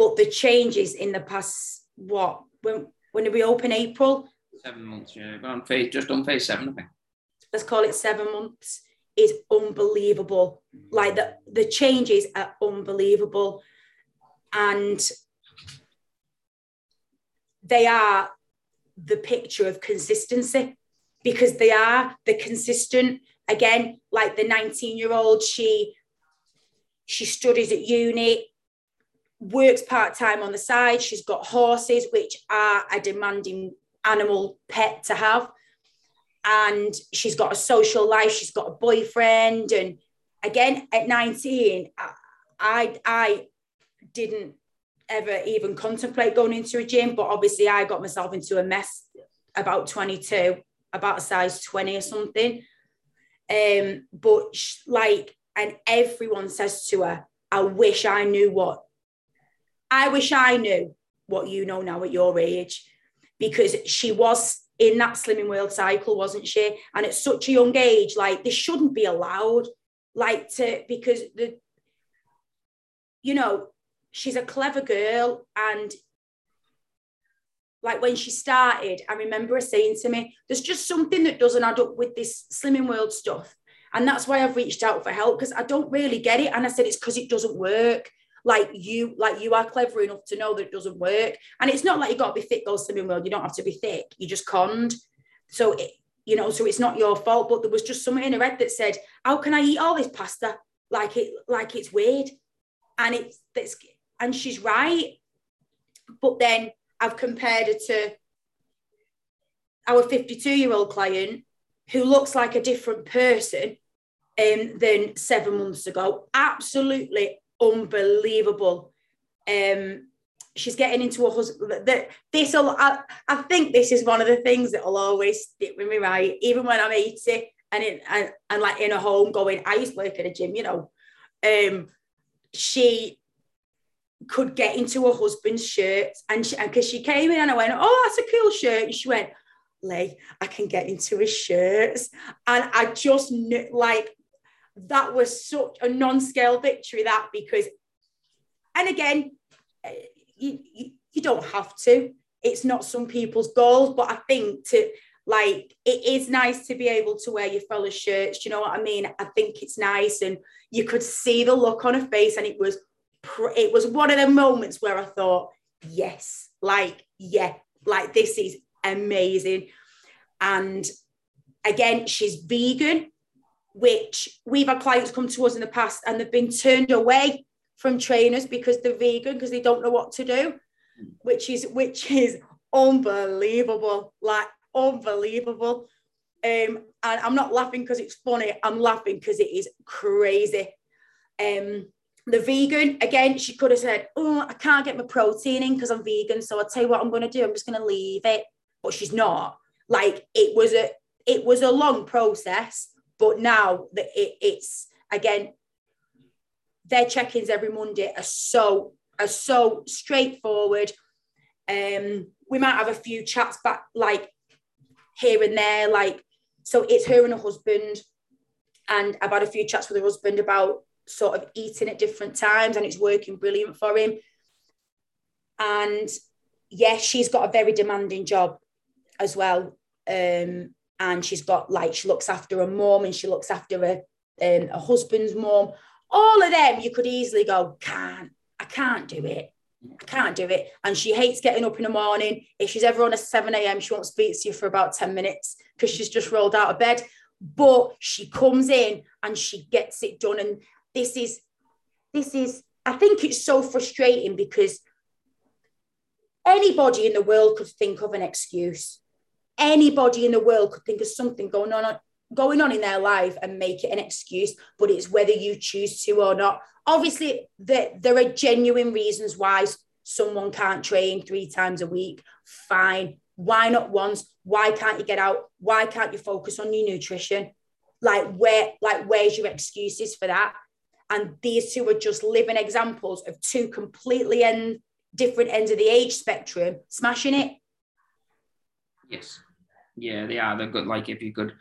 but 0.00 0.16
the 0.16 0.30
changes 0.30 0.94
in 0.94 1.12
the 1.12 1.20
past, 1.20 1.84
what, 1.94 2.44
when, 2.62 2.86
when 3.12 3.24
did 3.24 3.34
we 3.34 3.42
open 3.42 3.70
April? 3.70 4.26
Seven 4.64 4.82
months, 4.82 5.14
yeah. 5.14 5.36
On 5.44 5.62
phase, 5.66 5.92
just 5.92 6.10
on 6.10 6.24
phase 6.24 6.46
seven, 6.46 6.70
I 6.70 6.72
think. 6.72 6.88
Let's 7.52 7.66
call 7.66 7.82
it 7.84 7.94
seven 7.94 8.32
months, 8.32 8.80
is 9.14 9.34
unbelievable. 9.50 10.62
Like 10.90 11.16
the, 11.16 11.34
the 11.52 11.66
changes 11.66 12.24
are 12.34 12.54
unbelievable. 12.62 13.62
And 14.54 15.06
they 17.62 17.86
are 17.86 18.30
the 19.04 19.16
picture 19.16 19.66
of 19.66 19.80
consistency 19.80 20.76
because 21.22 21.56
they 21.56 21.70
are 21.70 22.16
the 22.26 22.34
consistent 22.34 23.20
again 23.48 24.00
like 24.10 24.36
the 24.36 24.44
19 24.44 24.96
year 24.96 25.12
old 25.12 25.42
she 25.42 25.94
she 27.06 27.24
studies 27.24 27.72
at 27.72 27.80
uni 27.80 28.50
works 29.40 29.82
part 29.82 30.14
time 30.14 30.42
on 30.42 30.52
the 30.52 30.58
side. 30.58 31.02
She's 31.02 31.24
got 31.24 31.46
horses, 31.46 32.06
which 32.12 32.36
are 32.50 32.84
a 32.92 33.00
demanding 33.00 33.74
animal 34.04 34.58
pet 34.68 35.04
to 35.04 35.14
have. 35.14 35.50
And 36.44 36.94
she's 37.12 37.34
got 37.34 37.52
a 37.52 37.56
social 37.56 38.08
life. 38.08 38.30
She's 38.30 38.52
got 38.52 38.68
a 38.68 38.72
boyfriend. 38.72 39.72
And 39.72 39.98
again, 40.42 40.88
at 40.92 41.08
19, 41.08 41.90
I, 42.58 43.00
I 43.04 43.46
didn't 44.12 44.54
ever 45.10 45.42
even 45.46 45.74
contemplate 45.74 46.34
going 46.34 46.52
into 46.52 46.78
a 46.78 46.84
gym, 46.84 47.14
but 47.14 47.26
obviously 47.26 47.68
I 47.68 47.84
got 47.84 48.00
myself 48.00 48.32
into 48.32 48.58
a 48.58 48.62
mess 48.62 49.04
about 49.54 49.88
22, 49.88 50.56
about 50.92 51.18
a 51.18 51.20
size 51.20 51.62
20 51.62 51.96
or 51.96 52.00
something. 52.00 52.62
Um, 53.50 54.06
but 54.12 54.56
like, 54.86 55.36
and 55.56 55.76
everyone 55.86 56.48
says 56.48 56.86
to 56.86 57.02
her, 57.02 57.26
I 57.50 57.62
wish 57.62 58.04
I 58.04 58.24
knew 58.24 58.52
what 58.52 58.84
I 59.90 60.08
wish 60.08 60.32
I 60.32 60.56
knew 60.56 60.94
what 61.26 61.48
you 61.48 61.66
know 61.66 61.80
now 61.80 62.02
at 62.04 62.12
your 62.12 62.38
age, 62.38 62.88
because 63.38 63.76
she 63.86 64.12
was 64.12 64.62
in 64.78 64.98
that 64.98 65.14
slimming 65.14 65.48
world 65.48 65.72
cycle, 65.72 66.16
wasn't 66.16 66.46
she? 66.46 66.78
And 66.94 67.04
at 67.04 67.14
such 67.14 67.48
a 67.48 67.52
young 67.52 67.76
age, 67.76 68.14
like 68.16 68.44
this 68.44 68.54
shouldn't 68.54 68.94
be 68.94 69.04
allowed, 69.04 69.66
like 70.14 70.48
to 70.54 70.84
because 70.88 71.20
the, 71.34 71.58
you 73.22 73.34
know, 73.34 73.68
she's 74.10 74.36
a 74.36 74.42
clever 74.42 74.80
girl 74.80 75.46
and 75.56 75.92
like 77.82 78.02
when 78.02 78.16
she 78.16 78.30
started, 78.30 79.00
I 79.08 79.14
remember 79.14 79.54
her 79.54 79.60
saying 79.60 79.96
to 80.02 80.08
me, 80.08 80.36
there's 80.48 80.60
just 80.60 80.86
something 80.86 81.24
that 81.24 81.38
doesn't 81.38 81.64
add 81.64 81.80
up 81.80 81.96
with 81.96 82.14
this 82.14 82.44
slimming 82.52 82.88
world 82.88 83.12
stuff. 83.12 83.56
And 83.92 84.06
that's 84.06 84.28
why 84.28 84.42
I've 84.42 84.56
reached 84.56 84.82
out 84.82 85.02
for 85.02 85.10
help 85.10 85.38
because 85.38 85.52
I 85.52 85.62
don't 85.62 85.90
really 85.90 86.18
get 86.18 86.40
it. 86.40 86.52
And 86.52 86.64
I 86.64 86.68
said, 86.68 86.86
it's 86.86 86.98
because 86.98 87.16
it 87.16 87.30
doesn't 87.30 87.56
work. 87.56 88.10
Like 88.44 88.70
you 88.72 89.14
like 89.18 89.42
you 89.42 89.52
are 89.52 89.68
clever 89.68 90.00
enough 90.00 90.24
to 90.28 90.38
know 90.38 90.54
that 90.54 90.66
it 90.66 90.72
doesn't 90.72 90.98
work. 90.98 91.36
And 91.60 91.70
it's 91.70 91.84
not 91.84 91.98
like 91.98 92.12
you 92.12 92.18
got 92.18 92.34
to 92.34 92.40
be 92.40 92.46
thick 92.46 92.64
goes 92.64 92.86
slimming 92.86 93.06
world. 93.06 93.24
You 93.24 93.30
don't 93.30 93.42
have 93.42 93.56
to 93.56 93.62
be 93.62 93.72
thick. 93.72 94.14
You 94.16 94.26
just 94.26 94.46
conned. 94.46 94.94
So 95.48 95.72
it, 95.72 95.90
you 96.24 96.36
know 96.36 96.50
so 96.50 96.64
it's 96.64 96.78
not 96.78 96.96
your 96.96 97.16
fault. 97.16 97.50
But 97.50 97.62
there 97.62 97.70
was 97.70 97.82
just 97.82 98.02
something 98.02 98.24
in 98.24 98.32
her 98.32 98.42
head 98.42 98.58
that 98.58 98.70
said 98.70 98.96
how 99.24 99.36
can 99.38 99.52
i 99.52 99.60
eat 99.60 99.78
all 99.78 99.94
this 99.94 100.08
pasta? 100.08 100.56
Like 100.90 101.18
it 101.18 101.34
like 101.48 101.74
it's 101.74 101.92
weird. 101.92 102.30
And 102.96 103.14
it's 103.14 103.40
that's 103.54 103.76
and 104.20 104.34
she's 104.34 104.60
right 104.60 105.14
but 106.20 106.38
then 106.38 106.70
i've 107.00 107.16
compared 107.16 107.66
her 107.66 107.74
to 107.74 108.12
our 109.88 110.02
52 110.02 110.50
year 110.50 110.72
old 110.72 110.90
client 110.90 111.44
who 111.90 112.04
looks 112.04 112.34
like 112.34 112.54
a 112.54 112.62
different 112.62 113.06
person 113.06 113.76
um, 114.38 114.78
than 114.78 115.16
seven 115.16 115.58
months 115.58 115.86
ago 115.86 116.28
absolutely 116.32 117.40
unbelievable. 117.60 118.92
Um, 119.48 120.08
she's 120.56 120.76
getting 120.76 121.02
into 121.02 121.26
a 121.26 121.30
husband. 121.30 121.86
That 121.86 122.10
this 122.32 122.54
I, 122.54 123.00
I 123.28 123.36
think 123.42 123.72
this 123.72 123.92
is 123.92 124.04
one 124.04 124.20
of 124.20 124.26
the 124.26 124.36
things 124.36 124.72
that 124.72 124.84
will 124.84 124.96
always 124.96 125.42
stick 125.42 125.74
with 125.76 125.88
me, 125.88 125.98
right? 125.98 126.36
Even 126.40 126.64
when 126.64 126.80
I'm 126.80 126.92
80 126.92 127.52
and 127.72 127.84
in 127.84 128.00
and, 128.08 128.30
and 128.48 128.62
like 128.62 128.80
in 128.80 128.92
a 128.92 128.98
home 128.98 129.32
going, 129.32 129.62
I 129.66 129.76
used 129.76 129.92
to 129.92 129.98
work 129.98 130.18
at 130.18 130.26
a 130.26 130.32
gym, 130.32 130.54
you 130.54 130.62
know. 130.62 130.90
Um, 131.44 131.86
she 132.52 133.18
could 134.28 134.54
get 134.54 134.76
into 134.76 135.06
her 135.06 135.14
husband's 135.14 135.66
shirt 135.66 136.12
and 136.28 136.42
because 136.42 136.88
she, 136.88 136.98
she, 136.98 137.02
came 137.02 137.30
in 137.30 137.40
and 137.40 137.50
I 137.50 137.56
went, 137.56 137.72
Oh, 137.74 138.04
that's 138.06 138.28
a 138.28 138.30
cool 138.30 138.50
shirt. 138.50 138.84
And 138.84 138.94
she 138.94 139.08
went, 139.08 139.30
Lee, 139.82 140.16
I 140.40 140.46
can 140.46 140.66
get 140.66 140.88
into 140.88 141.18
his 141.18 141.34
shirts. 141.34 142.10
And 142.46 142.70
I 142.74 142.92
just 142.92 143.32
knew 143.32 143.68
like 143.72 144.10
that 144.76 145.14
was 145.14 145.46
such 145.46 145.78
a 145.82 145.88
non-scale 145.88 146.60
victory 146.60 147.02
that 147.02 147.28
because 147.32 147.66
and 148.76 148.88
again 148.88 149.32
eh, 149.84 149.94
you, 150.36 150.58
you, 150.72 150.90
you 151.12 151.22
don't 151.22 151.44
have 151.46 151.76
to 151.76 152.12
it's 152.42 152.64
not 152.64 152.84
some 152.84 153.06
people's 153.06 153.52
goals 153.52 153.94
but 153.94 154.10
i 154.10 154.16
think 154.28 154.66
to 154.68 154.88
like 155.26 155.74
it 155.84 156.04
is 156.06 156.30
nice 156.30 156.66
to 156.66 156.74
be 156.74 156.88
able 156.88 157.16
to 157.16 157.30
wear 157.30 157.46
your 157.46 157.60
fellow 157.62 157.90
shirts 157.90 158.44
you 158.44 158.50
know 158.50 158.60
what 158.60 158.78
i 158.78 158.82
mean 158.82 159.06
i 159.18 159.24
think 159.24 159.62
it's 159.62 159.76
nice 159.76 160.22
and 160.22 160.38
you 160.70 160.84
could 160.84 161.02
see 161.02 161.44
the 161.44 161.54
look 161.54 161.84
on 161.84 161.94
her 161.94 162.06
face 162.06 162.36
and 162.36 162.46
it 162.46 162.58
was 162.58 162.78
it 163.56 163.72
was 163.72 163.86
one 163.86 164.10
of 164.10 164.18
the 164.18 164.28
moments 164.28 164.80
where 164.80 164.98
i 164.98 165.04
thought 165.04 165.50
yes 165.82 166.48
like 166.62 167.04
yeah 167.18 167.54
like 167.86 168.12
this 168.12 168.38
is 168.38 168.56
amazing 168.84 169.68
and 170.40 170.86
again 171.64 172.06
she's 172.06 172.36
vegan 172.36 173.10
which 173.74 174.40
we've 174.46 174.66
had 174.66 174.80
clients 174.80 175.10
come 175.10 175.28
to 175.28 175.46
us 175.46 175.54
in 175.54 175.60
the 175.60 175.66
past 175.66 176.02
and 176.06 176.18
they've 176.18 176.32
been 176.32 176.50
turned 176.50 176.90
away 176.90 177.44
from 177.80 177.98
trainers 177.98 178.46
because 178.46 178.80
they're 178.82 178.96
vegan 178.96 179.34
because 179.34 179.50
they 179.50 179.60
don't 179.60 179.82
know 179.82 179.90
what 179.90 180.12
to 180.12 180.24
do, 180.24 180.54
which 181.20 181.48
is 181.48 181.66
which 181.66 182.10
is 182.10 182.38
unbelievable, 182.72 184.12
like 184.20 184.48
unbelievable. 184.74 185.86
Um, 186.44 186.84
and 187.02 187.20
I'm 187.20 187.34
not 187.34 187.52
laughing 187.52 187.80
because 187.80 187.98
it's 187.98 188.16
funny. 188.16 188.52
I'm 188.62 188.78
laughing 188.78 189.16
because 189.18 189.40
it 189.40 189.50
is 189.50 189.68
crazy. 189.84 190.68
Um, 191.38 191.86
the 192.26 192.40
vegan 192.40 192.98
again 193.00 193.38
she 193.38 193.56
could 193.56 193.70
have 193.70 193.80
said 193.80 194.08
oh 194.16 194.40
i 194.48 194.52
can't 194.52 194.84
get 194.84 194.96
my 194.96 195.04
protein 195.04 195.62
in 195.62 195.74
because 195.74 195.90
i'm 195.90 196.04
vegan 196.04 196.42
so 196.42 196.58
i'll 196.58 196.68
tell 196.68 196.82
you 196.82 196.88
what 196.88 197.00
i'm 197.00 197.10
going 197.10 197.22
to 197.22 197.28
do 197.28 197.42
i'm 197.42 197.52
just 197.52 197.66
going 197.66 197.78
to 197.78 197.84
leave 197.84 198.22
it. 198.24 198.44
But 198.82 198.94
she's 198.94 199.12
not. 199.12 199.58
Like 199.88 200.26
it 200.34 200.56
was 200.56 200.72
a 200.72 200.90
it 201.26 201.44
was 201.44 201.62
a 201.62 201.70
long 201.70 202.06
process 202.06 202.88
but 203.18 203.38
now 203.38 203.86
that 203.92 204.06
it, 204.14 204.36
it's 204.40 204.88
again 205.12 205.52
their 206.86 207.04
check-ins 207.04 207.50
every 207.50 207.68
monday 207.68 208.12
are 208.16 208.22
so 208.22 208.94
are 209.18 209.26
so 209.26 209.84
straightforward. 209.86 210.92
Um 211.68 212.28
we 212.48 212.58
might 212.58 212.76
have 212.76 212.88
a 212.88 212.94
few 212.94 213.24
chats 213.24 213.58
back 213.62 213.84
like 213.94 214.30
here 215.16 215.42
and 215.42 215.56
there 215.56 215.90
like 215.90 216.24
so 216.62 216.84
it's 216.88 217.06
her 217.06 217.24
and 217.24 217.32
her 217.34 217.38
husband 217.38 217.98
and 218.88 219.16
i've 219.20 219.30
had 219.30 219.42
a 219.42 219.46
few 219.46 219.66
chats 219.66 219.88
with 219.88 219.98
her 219.98 220.04
husband 220.04 220.38
about 220.38 220.84
sort 221.06 221.36
of 221.36 221.50
eating 221.54 221.88
at 221.88 221.98
different 221.98 222.36
times 222.36 222.76
and 222.76 222.86
it's 222.86 222.98
working 222.98 223.36
brilliant 223.36 223.76
for 223.76 223.96
him. 223.96 224.14
And 225.58 226.08
yes, 226.08 226.20
yeah, 226.70 226.96
she's 226.96 227.28
got 227.28 227.48
a 227.48 227.52
very 227.52 227.72
demanding 227.72 228.24
job 228.26 228.58
as 229.18 229.36
well. 229.36 229.76
Um, 230.08 230.74
and 230.98 231.24
she's 231.24 231.42
got 231.42 231.70
like 231.70 231.94
she 231.94 232.08
looks 232.08 232.28
after 232.28 232.60
a 232.60 232.66
mom 232.66 233.04
and 233.04 233.14
she 233.14 233.26
looks 233.26 233.50
after 233.50 233.82
a, 233.84 233.92
um, 234.42 234.68
a 234.70 234.78
husband's 234.78 235.34
mom. 235.34 235.72
All 236.10 236.42
of 236.42 236.50
them, 236.50 236.80
you 236.80 236.90
could 236.90 237.06
easily 237.06 237.44
go, 237.44 237.76
can't, 237.80 238.30
I 238.58 238.64
can't 238.64 239.08
do 239.08 239.24
it. 239.24 239.52
I 240.00 240.04
can't 240.04 240.36
do 240.36 240.44
it. 240.44 240.68
And 240.84 240.96
she 240.96 241.14
hates 241.14 241.40
getting 241.40 241.64
up 241.64 241.76
in 241.78 241.84
the 241.84 241.88
morning. 241.88 242.44
If 242.58 242.70
she's 242.70 242.82
ever 242.82 243.02
on 243.04 243.14
a 243.14 243.16
7 243.16 243.54
a.m., 243.54 243.80
she 243.80 243.94
won't 243.94 244.06
speak 244.06 244.40
to 244.40 244.48
you 244.48 244.52
for 244.52 244.66
about 244.66 244.92
10 244.92 245.14
minutes 245.14 245.56
because 245.74 245.90
she's 245.90 246.10
just 246.10 246.32
rolled 246.32 246.54
out 246.54 246.70
of 246.70 246.78
bed. 246.78 247.02
But 247.40 247.94
she 247.98 248.28
comes 248.28 248.68
in 248.68 249.02
and 249.22 249.38
she 249.38 249.66
gets 249.70 250.02
it 250.02 250.20
done. 250.20 250.38
And 250.38 250.60
this 250.94 251.16
is 251.16 251.40
this 252.12 252.34
is 252.34 252.62
I 252.84 252.94
think 252.94 253.22
it's 253.24 253.44
so 253.44 253.62
frustrating 253.62 254.36
because 254.36 254.80
anybody 256.46 257.06
in 257.06 257.12
the 257.12 257.22
world 257.22 257.58
could 257.58 257.68
think 257.68 258.02
of 258.02 258.14
an 258.14 258.22
excuse. 258.22 259.00
Anybody 259.58 260.24
in 260.24 260.32
the 260.32 260.40
world 260.40 260.72
could 260.72 260.84
think 260.84 261.00
of 261.00 261.06
something 261.06 261.50
going 261.50 261.72
on 261.72 261.98
going 262.32 262.60
on 262.60 262.72
in 262.72 262.80
their 262.80 262.98
life 262.98 263.36
and 263.42 263.58
make 263.58 263.84
it 263.84 263.90
an 263.90 263.98
excuse, 263.98 264.54
but 264.78 264.90
it's 264.90 265.10
whether 265.10 265.32
you 265.32 265.56
choose 265.56 266.04
to 266.04 266.22
or 266.22 266.34
not. 266.34 266.62
Obviously, 266.86 267.48
there, 267.58 267.90
there 267.98 268.16
are 268.16 268.32
genuine 268.32 268.92
reasons 268.92 269.36
why 269.36 269.66
someone 270.02 270.50
can't 270.50 270.84
train 270.84 271.24
three 271.24 271.48
times 271.48 271.82
a 271.82 271.86
week. 271.86 272.22
Fine. 272.44 273.18
Why 273.36 273.68
not 273.68 273.90
once? 273.90 274.32
Why 274.44 274.70
can't 274.70 274.98
you 274.98 275.04
get 275.04 275.18
out? 275.18 275.50
Why 275.58 275.86
can't 275.86 276.12
you 276.12 276.18
focus 276.18 276.58
on 276.58 276.72
your 276.72 276.88
nutrition? 276.88 277.50
Like 278.00 278.34
where, 278.36 278.72
like 278.80 279.08
where's 279.08 279.36
your 279.36 279.48
excuses 279.48 280.14
for 280.14 280.26
that? 280.26 280.54
And 281.10 281.34
these 281.42 281.74
two 281.74 281.88
are 281.88 281.98
just 281.98 282.22
living 282.22 282.56
examples 282.56 283.22
of 283.26 283.40
two 283.40 283.68
completely 283.68 284.44
end, 284.44 284.78
different 285.14 285.50
ends 285.50 285.72
of 285.72 285.78
the 285.78 285.88
age 285.88 286.12
spectrum 286.12 286.76
smashing 286.88 287.34
it. 287.34 287.56
Yes. 289.10 289.40
Yeah, 289.96 290.26
they 290.26 290.38
are. 290.38 290.56
They're 290.56 290.70
good. 290.70 290.86
Like 290.86 291.08
if 291.08 291.20
you 291.20 291.32
could, 291.32 291.52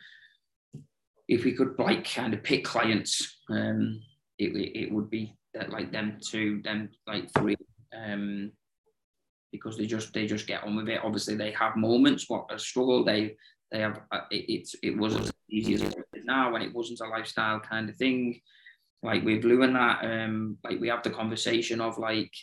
if 1.28 1.44
we 1.44 1.54
could 1.54 1.78
like 1.80 2.10
kind 2.10 2.34
of 2.34 2.44
pick 2.44 2.64
clients, 2.64 3.40
um, 3.50 4.02
it, 4.38 4.56
it 4.56 4.92
would 4.92 5.10
be 5.10 5.36
that 5.56 5.72
like 5.72 5.92
them 5.92 6.20
two, 6.22 6.62
them 6.64 6.90
like 7.08 7.30
three, 7.38 7.56
um, 7.94 8.52
because 9.52 9.78
they 9.78 9.88
just 9.88 10.14
they 10.14 10.28
just 10.28 10.48
get 10.48 10.64
on 10.64 10.76
with 10.76 10.90
it. 10.90 11.02
Obviously, 11.04 11.36
they 11.36 11.52
have 11.52 11.76
moments 11.76 12.30
what 12.30 12.46
a 12.52 12.60
struggle. 12.60 13.04
They 13.04 13.36
they 13.72 13.80
have 13.80 14.00
uh, 14.12 14.22
it, 14.32 14.46
it's 14.48 14.76
it 14.84 14.98
wasn't 14.98 15.26
as 15.26 15.34
easy 15.50 15.74
as 15.74 15.82
it 15.82 15.96
is 16.14 16.26
now, 16.26 16.54
and 16.56 16.64
it 16.64 16.74
wasn't 16.74 17.02
a 17.02 17.10
lifestyle 17.10 17.60
kind 17.60 17.90
of 17.90 17.96
thing 17.96 18.40
like 19.04 19.24
with 19.24 19.44
Lou 19.44 19.64
and 19.64 19.76
that, 19.76 20.04
um, 20.04 20.58
like 20.64 20.80
we 20.80 20.90
have 20.90 21.04
the 21.04 21.10
conversation 21.10 21.82
of 21.82 21.98
like, 21.98 22.34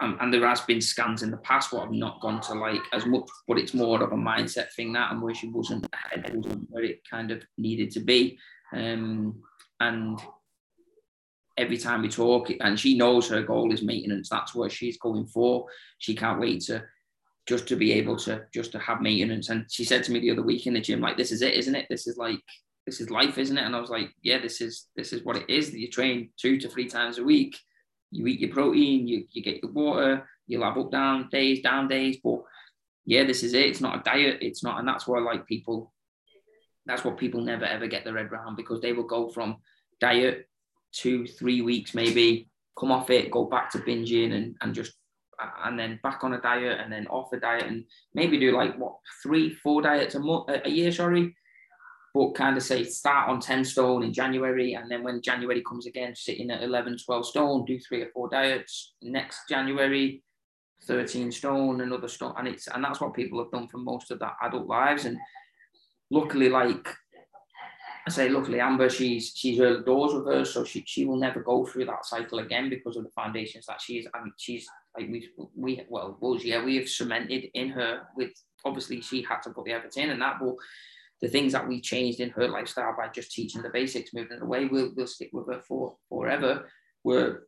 um, 0.00 0.18
and 0.20 0.32
there 0.32 0.46
has 0.46 0.60
been 0.62 0.80
scans 0.80 1.22
in 1.22 1.30
the 1.30 1.36
past 1.38 1.72
what 1.72 1.84
I've 1.84 1.92
not 1.92 2.20
gone 2.20 2.40
to 2.42 2.54
like 2.54 2.82
as 2.92 3.06
much, 3.06 3.28
but 3.46 3.58
it's 3.58 3.74
more 3.74 4.02
of 4.02 4.12
a 4.12 4.16
mindset 4.16 4.72
thing 4.72 4.92
that, 4.94 5.12
and 5.12 5.22
where 5.22 5.34
she 5.34 5.48
wasn't 5.48 5.86
wasn't 6.32 6.70
where 6.70 6.84
it 6.84 7.00
kind 7.08 7.30
of 7.30 7.44
needed 7.56 7.90
to 7.92 8.00
be, 8.00 8.38
um, 8.74 9.40
and 9.80 10.20
every 11.56 11.76
time 11.76 12.02
we 12.02 12.08
talk, 12.08 12.50
and 12.60 12.80
she 12.80 12.96
knows 12.96 13.28
her 13.28 13.42
goal 13.42 13.72
is 13.72 13.82
maintenance. 13.82 14.28
That's 14.28 14.54
what 14.54 14.72
she's 14.72 14.98
going 14.98 15.26
for. 15.26 15.66
She 15.98 16.14
can't 16.14 16.40
wait 16.40 16.62
to 16.62 16.82
just 17.46 17.66
to 17.68 17.76
be 17.76 17.92
able 17.92 18.16
to 18.16 18.42
just 18.54 18.72
to 18.72 18.78
have 18.78 19.00
maintenance. 19.00 19.50
And 19.50 19.66
she 19.70 19.84
said 19.84 20.02
to 20.04 20.12
me 20.12 20.20
the 20.20 20.30
other 20.30 20.42
week 20.42 20.66
in 20.66 20.74
the 20.74 20.80
gym, 20.80 21.00
like, 21.00 21.16
this 21.16 21.32
is 21.32 21.42
it, 21.42 21.54
isn't 21.54 21.74
it? 21.74 21.86
This 21.90 22.06
is 22.06 22.16
like 22.16 22.40
this 22.86 23.00
is 23.00 23.10
life, 23.10 23.38
isn't 23.38 23.56
it? 23.56 23.64
And 23.64 23.76
I 23.76 23.80
was 23.80 23.90
like, 23.90 24.10
yeah, 24.22 24.38
this 24.40 24.60
is 24.60 24.88
this 24.96 25.12
is 25.12 25.24
what 25.24 25.36
it 25.36 25.48
is. 25.48 25.72
You 25.72 25.88
train 25.88 26.30
two 26.36 26.58
to 26.58 26.68
three 26.68 26.88
times 26.88 27.18
a 27.18 27.24
week. 27.24 27.56
You 28.10 28.26
eat 28.26 28.40
your 28.40 28.50
protein, 28.50 29.08
you, 29.08 29.24
you 29.32 29.42
get 29.42 29.62
your 29.62 29.72
water, 29.72 30.28
you'll 30.46 30.64
have 30.64 30.76
up 30.76 30.90
down 30.90 31.28
days, 31.30 31.62
down 31.62 31.88
days. 31.88 32.18
But 32.22 32.42
yeah, 33.06 33.24
this 33.24 33.42
is 33.42 33.54
it. 33.54 33.66
It's 33.66 33.80
not 33.80 34.00
a 34.00 34.02
diet. 34.02 34.38
It's 34.42 34.62
not, 34.62 34.78
and 34.78 34.86
that's 34.86 35.06
why 35.06 35.18
like 35.20 35.46
people, 35.46 35.92
that's 36.84 37.04
what 37.04 37.16
people 37.16 37.40
never 37.40 37.64
ever 37.64 37.86
get 37.86 38.04
their 38.04 38.18
head 38.18 38.30
round 38.30 38.56
because 38.56 38.80
they 38.80 38.92
will 38.92 39.06
go 39.06 39.30
from 39.30 39.56
diet 40.00 40.48
two, 40.92 41.26
three 41.26 41.62
weeks 41.62 41.94
maybe, 41.94 42.50
come 42.78 42.92
off 42.92 43.08
it, 43.08 43.30
go 43.30 43.44
back 43.44 43.70
to 43.70 43.78
binging 43.78 44.34
and 44.34 44.56
and 44.60 44.74
just 44.74 44.92
and 45.64 45.78
then 45.78 45.98
back 46.02 46.22
on 46.22 46.34
a 46.34 46.40
diet 46.40 46.78
and 46.80 46.92
then 46.92 47.06
off 47.06 47.32
a 47.32 47.40
diet 47.40 47.64
and 47.66 47.84
maybe 48.14 48.38
do 48.38 48.54
like 48.54 48.76
what 48.76 48.96
three, 49.22 49.54
four 49.54 49.80
diets 49.80 50.16
a 50.16 50.20
month 50.20 50.50
a 50.64 50.68
year, 50.68 50.92
sorry 50.92 51.34
but 52.14 52.34
kind 52.34 52.56
of 52.56 52.62
say 52.62 52.84
start 52.84 53.30
on 53.30 53.40
10 53.40 53.64
stone 53.64 54.02
in 54.02 54.12
January. 54.12 54.74
And 54.74 54.90
then 54.90 55.02
when 55.02 55.22
January 55.22 55.62
comes 55.62 55.86
again, 55.86 56.14
sitting 56.14 56.50
at 56.50 56.62
11, 56.62 56.98
12 57.04 57.26
stone, 57.26 57.64
do 57.64 57.78
three 57.78 58.02
or 58.02 58.10
four 58.12 58.28
diets. 58.28 58.94
Next 59.00 59.48
January, 59.48 60.22
13 60.84 61.32
stone, 61.32 61.80
another 61.80 62.08
stone. 62.08 62.34
And 62.36 62.48
it's, 62.48 62.68
and 62.68 62.84
that's 62.84 63.00
what 63.00 63.14
people 63.14 63.42
have 63.42 63.50
done 63.50 63.68
for 63.68 63.78
most 63.78 64.10
of 64.10 64.18
their 64.18 64.32
adult 64.42 64.66
lives. 64.66 65.06
And 65.06 65.16
luckily, 66.10 66.50
like 66.50 66.86
I 68.06 68.10
say, 68.10 68.28
luckily 68.28 68.60
Amber, 68.60 68.90
she's, 68.90 69.32
she's 69.34 69.58
early 69.58 69.82
doors 69.82 70.12
with 70.12 70.26
her. 70.26 70.44
So 70.44 70.64
she, 70.64 70.84
she 70.86 71.06
will 71.06 71.16
never 71.16 71.40
go 71.40 71.64
through 71.64 71.86
that 71.86 72.04
cycle 72.04 72.40
again 72.40 72.68
because 72.68 72.96
of 72.98 73.04
the 73.04 73.10
foundations 73.10 73.64
that 73.66 73.80
she's, 73.80 74.06
I 74.14 74.22
mean, 74.22 74.34
she's 74.36 74.66
like 74.94 75.08
we, 75.08 75.30
we, 75.56 75.82
well, 75.88 76.18
well, 76.20 76.36
yeah, 76.36 76.62
we 76.62 76.76
have 76.76 76.88
cemented 76.90 77.46
in 77.54 77.70
her 77.70 78.02
with, 78.16 78.32
obviously 78.66 79.00
she 79.00 79.22
had 79.22 79.40
to 79.40 79.50
put 79.50 79.64
the 79.64 79.72
effort 79.72 79.96
in 79.96 80.10
and 80.10 80.20
that, 80.20 80.36
but 80.38 80.54
the 81.22 81.28
things 81.28 81.52
that 81.52 81.66
we 81.66 81.80
changed 81.80 82.20
in 82.20 82.30
her 82.30 82.48
lifestyle 82.48 82.94
by 82.96 83.08
just 83.08 83.32
teaching 83.32 83.62
the 83.62 83.70
basics, 83.70 84.12
moving 84.12 84.38
it 84.38 84.42
away, 84.42 84.66
we'll, 84.66 84.90
we'll 84.96 85.06
stick 85.06 85.30
with 85.32 85.46
her 85.46 85.62
for 85.66 85.96
forever. 86.08 86.68
Where 87.02 87.44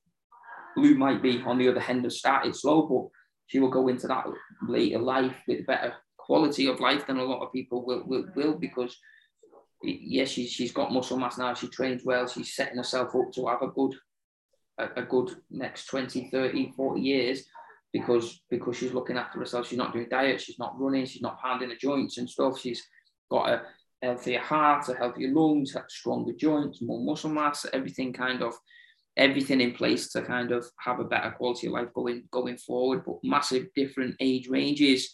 Lou 0.77 0.95
might 0.95 1.23
be 1.23 1.43
on 1.45 1.59
the 1.59 1.69
other 1.69 1.83
end 1.87 2.07
of 2.07 2.13
started 2.13 2.55
slow, 2.55 2.87
but 2.87 3.21
she 3.49 3.59
will 3.59 3.71
go 3.71 3.89
into 3.89 4.07
that 4.07 4.25
later 4.67 4.99
life 4.99 5.35
with 5.49 5.67
better 5.67 5.93
quality 6.17 6.69
of 6.69 6.81
life 6.81 7.07
than 7.07 7.19
a 7.19 7.25
lot 7.25 7.45
of 7.45 7.53
people 7.53 7.85
will, 7.85 8.05
will, 8.07 8.25
will 8.37 8.55
because 8.55 8.97
yes, 9.83 10.31
she's, 10.31 10.51
she's 10.51 10.73
got 10.73 10.93
muscle 10.93 11.19
mass 11.19 11.37
now, 11.37 11.53
she 11.53 11.69
trains 11.69 12.03
well, 12.05 12.27
she's 12.27 12.55
setting 12.55 12.79
herself 12.79 13.15
up 13.15 13.33
to 13.33 13.47
have 13.47 13.63
a 13.63 13.69
good 13.69 13.95
a, 14.79 14.89
a 14.97 15.03
good 15.03 15.31
next 15.51 15.87
20, 15.87 16.31
30, 16.31 16.73
40 16.77 17.01
years 17.01 17.45
because 17.93 18.41
because 18.51 18.77
she's 18.77 18.93
looking 18.93 19.17
after 19.17 19.39
herself. 19.39 19.69
She's 19.69 19.79
not 19.79 19.93
doing 19.93 20.09
diet, 20.09 20.41
she's 20.41 20.59
not 20.59 20.79
running, 20.79 21.07
she's 21.07 21.23
not 21.23 21.41
pounding 21.41 21.69
the 21.69 21.77
joints 21.77 22.19
and 22.19 22.29
stuff. 22.29 22.59
She's 22.59 22.83
got 23.35 23.51
a 23.51 23.63
healthier 24.03 24.41
heart, 24.41 24.89
a 24.89 24.95
healthier 24.95 25.33
lungs, 25.33 25.77
stronger 25.89 26.33
joints, 26.33 26.81
more 26.81 27.01
muscle 27.01 27.31
mass, 27.31 27.67
everything 27.73 28.13
kind 28.13 28.43
of 28.43 28.55
everything 29.17 29.61
in 29.61 29.73
place 29.73 30.11
to 30.11 30.23
kind 30.23 30.51
of 30.51 30.67
have 30.81 30.99
a 30.99 31.05
better 31.05 31.31
quality 31.31 31.69
of 31.69 31.73
life 31.73 31.93
going 31.95 32.25
going 32.31 32.57
forward. 32.57 33.03
But 33.05 33.17
massive 33.23 33.67
different 33.75 34.17
age 34.21 34.49
ranges. 34.49 35.13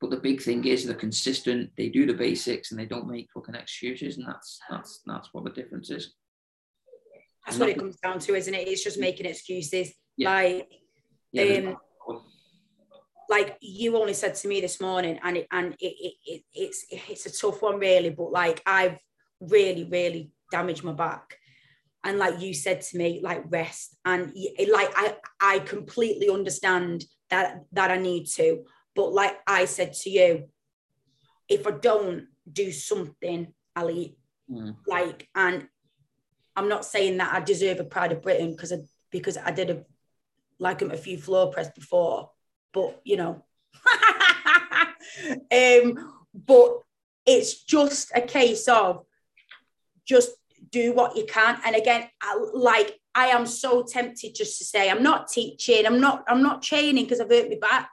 But 0.00 0.10
the 0.10 0.18
big 0.18 0.42
thing 0.42 0.64
is 0.66 0.84
they're 0.84 0.94
consistent. 0.94 1.70
They 1.76 1.88
do 1.88 2.04
the 2.04 2.12
basics 2.12 2.70
and 2.70 2.78
they 2.78 2.84
don't 2.84 3.08
make 3.08 3.28
fucking 3.32 3.54
excuses, 3.54 4.18
and 4.18 4.26
that's 4.26 4.58
that's 4.70 5.00
that's 5.06 5.28
what 5.32 5.44
the 5.44 5.50
difference 5.50 5.90
is. 5.90 6.14
That's 7.46 7.58
what 7.58 7.68
it 7.68 7.78
comes 7.78 7.96
down 7.96 8.18
to, 8.18 8.34
isn't 8.34 8.54
it? 8.54 8.68
It's 8.68 8.82
just 8.82 8.98
making 8.98 9.26
excuses. 9.26 9.92
Yeah. 10.16 10.34
Like, 10.34 10.68
yeah, 11.32 11.70
um, 12.08 12.22
like 13.28 13.56
you 13.60 13.96
only 13.96 14.14
said 14.14 14.34
to 14.36 14.48
me 14.48 14.60
this 14.60 14.80
morning, 14.80 15.18
and 15.22 15.36
it 15.36 15.46
and 15.50 15.74
it, 15.80 15.94
it, 16.00 16.14
it 16.24 16.42
it's 16.54 16.86
it's 16.90 17.26
a 17.26 17.32
tough 17.32 17.62
one 17.62 17.78
really, 17.78 18.10
but 18.10 18.30
like 18.30 18.62
I've 18.66 18.98
really 19.40 19.84
really 19.84 20.30
damaged 20.50 20.84
my 20.84 20.92
back, 20.92 21.38
and 22.04 22.18
like 22.18 22.40
you 22.40 22.54
said 22.54 22.82
to 22.82 22.98
me, 22.98 23.20
like 23.22 23.44
rest, 23.48 23.96
and 24.04 24.32
it, 24.34 24.70
like 24.72 24.92
I 24.96 25.16
I 25.40 25.58
completely 25.60 26.28
understand 26.28 27.04
that 27.30 27.64
that 27.72 27.90
I 27.90 27.96
need 27.96 28.26
to, 28.36 28.64
but 28.94 29.12
like 29.12 29.36
I 29.46 29.64
said 29.64 29.92
to 29.94 30.10
you, 30.10 30.48
if 31.48 31.66
I 31.66 31.72
don't 31.72 32.28
do 32.50 32.70
something, 32.70 33.52
I'll 33.74 33.90
eat. 33.90 34.16
Mm. 34.50 34.76
Like, 34.86 35.28
and 35.34 35.66
I'm 36.54 36.68
not 36.68 36.84
saying 36.84 37.16
that 37.18 37.34
I 37.34 37.40
deserve 37.40 37.80
a 37.80 37.84
Pride 37.84 38.12
of 38.12 38.22
Britain 38.22 38.52
because 38.52 38.72
I 38.72 38.78
because 39.10 39.36
I 39.36 39.50
did 39.50 39.70
a 39.70 39.84
like 40.58 40.80
a 40.82 40.96
few 40.96 41.18
floor 41.18 41.50
press 41.50 41.70
before 41.70 42.30
but 42.76 43.00
you 43.04 43.16
know. 43.16 43.42
um, 45.50 46.12
but 46.34 46.82
it's 47.24 47.64
just 47.64 48.12
a 48.14 48.20
case 48.20 48.68
of 48.68 49.04
just 50.06 50.32
do 50.70 50.92
what 50.92 51.16
you 51.16 51.24
can. 51.24 51.58
And 51.64 51.74
again, 51.74 52.08
I, 52.20 52.38
like 52.52 53.00
I 53.14 53.28
am 53.28 53.46
so 53.46 53.82
tempted 53.82 54.34
just 54.34 54.58
to 54.58 54.64
say, 54.64 54.90
I'm 54.90 55.02
not 55.02 55.28
teaching, 55.28 55.86
I'm 55.86 56.00
not, 56.00 56.24
I'm 56.28 56.42
not 56.42 56.62
training 56.62 57.04
because 57.04 57.20
I've 57.20 57.30
hurt 57.30 57.48
my 57.48 57.56
back, 57.60 57.88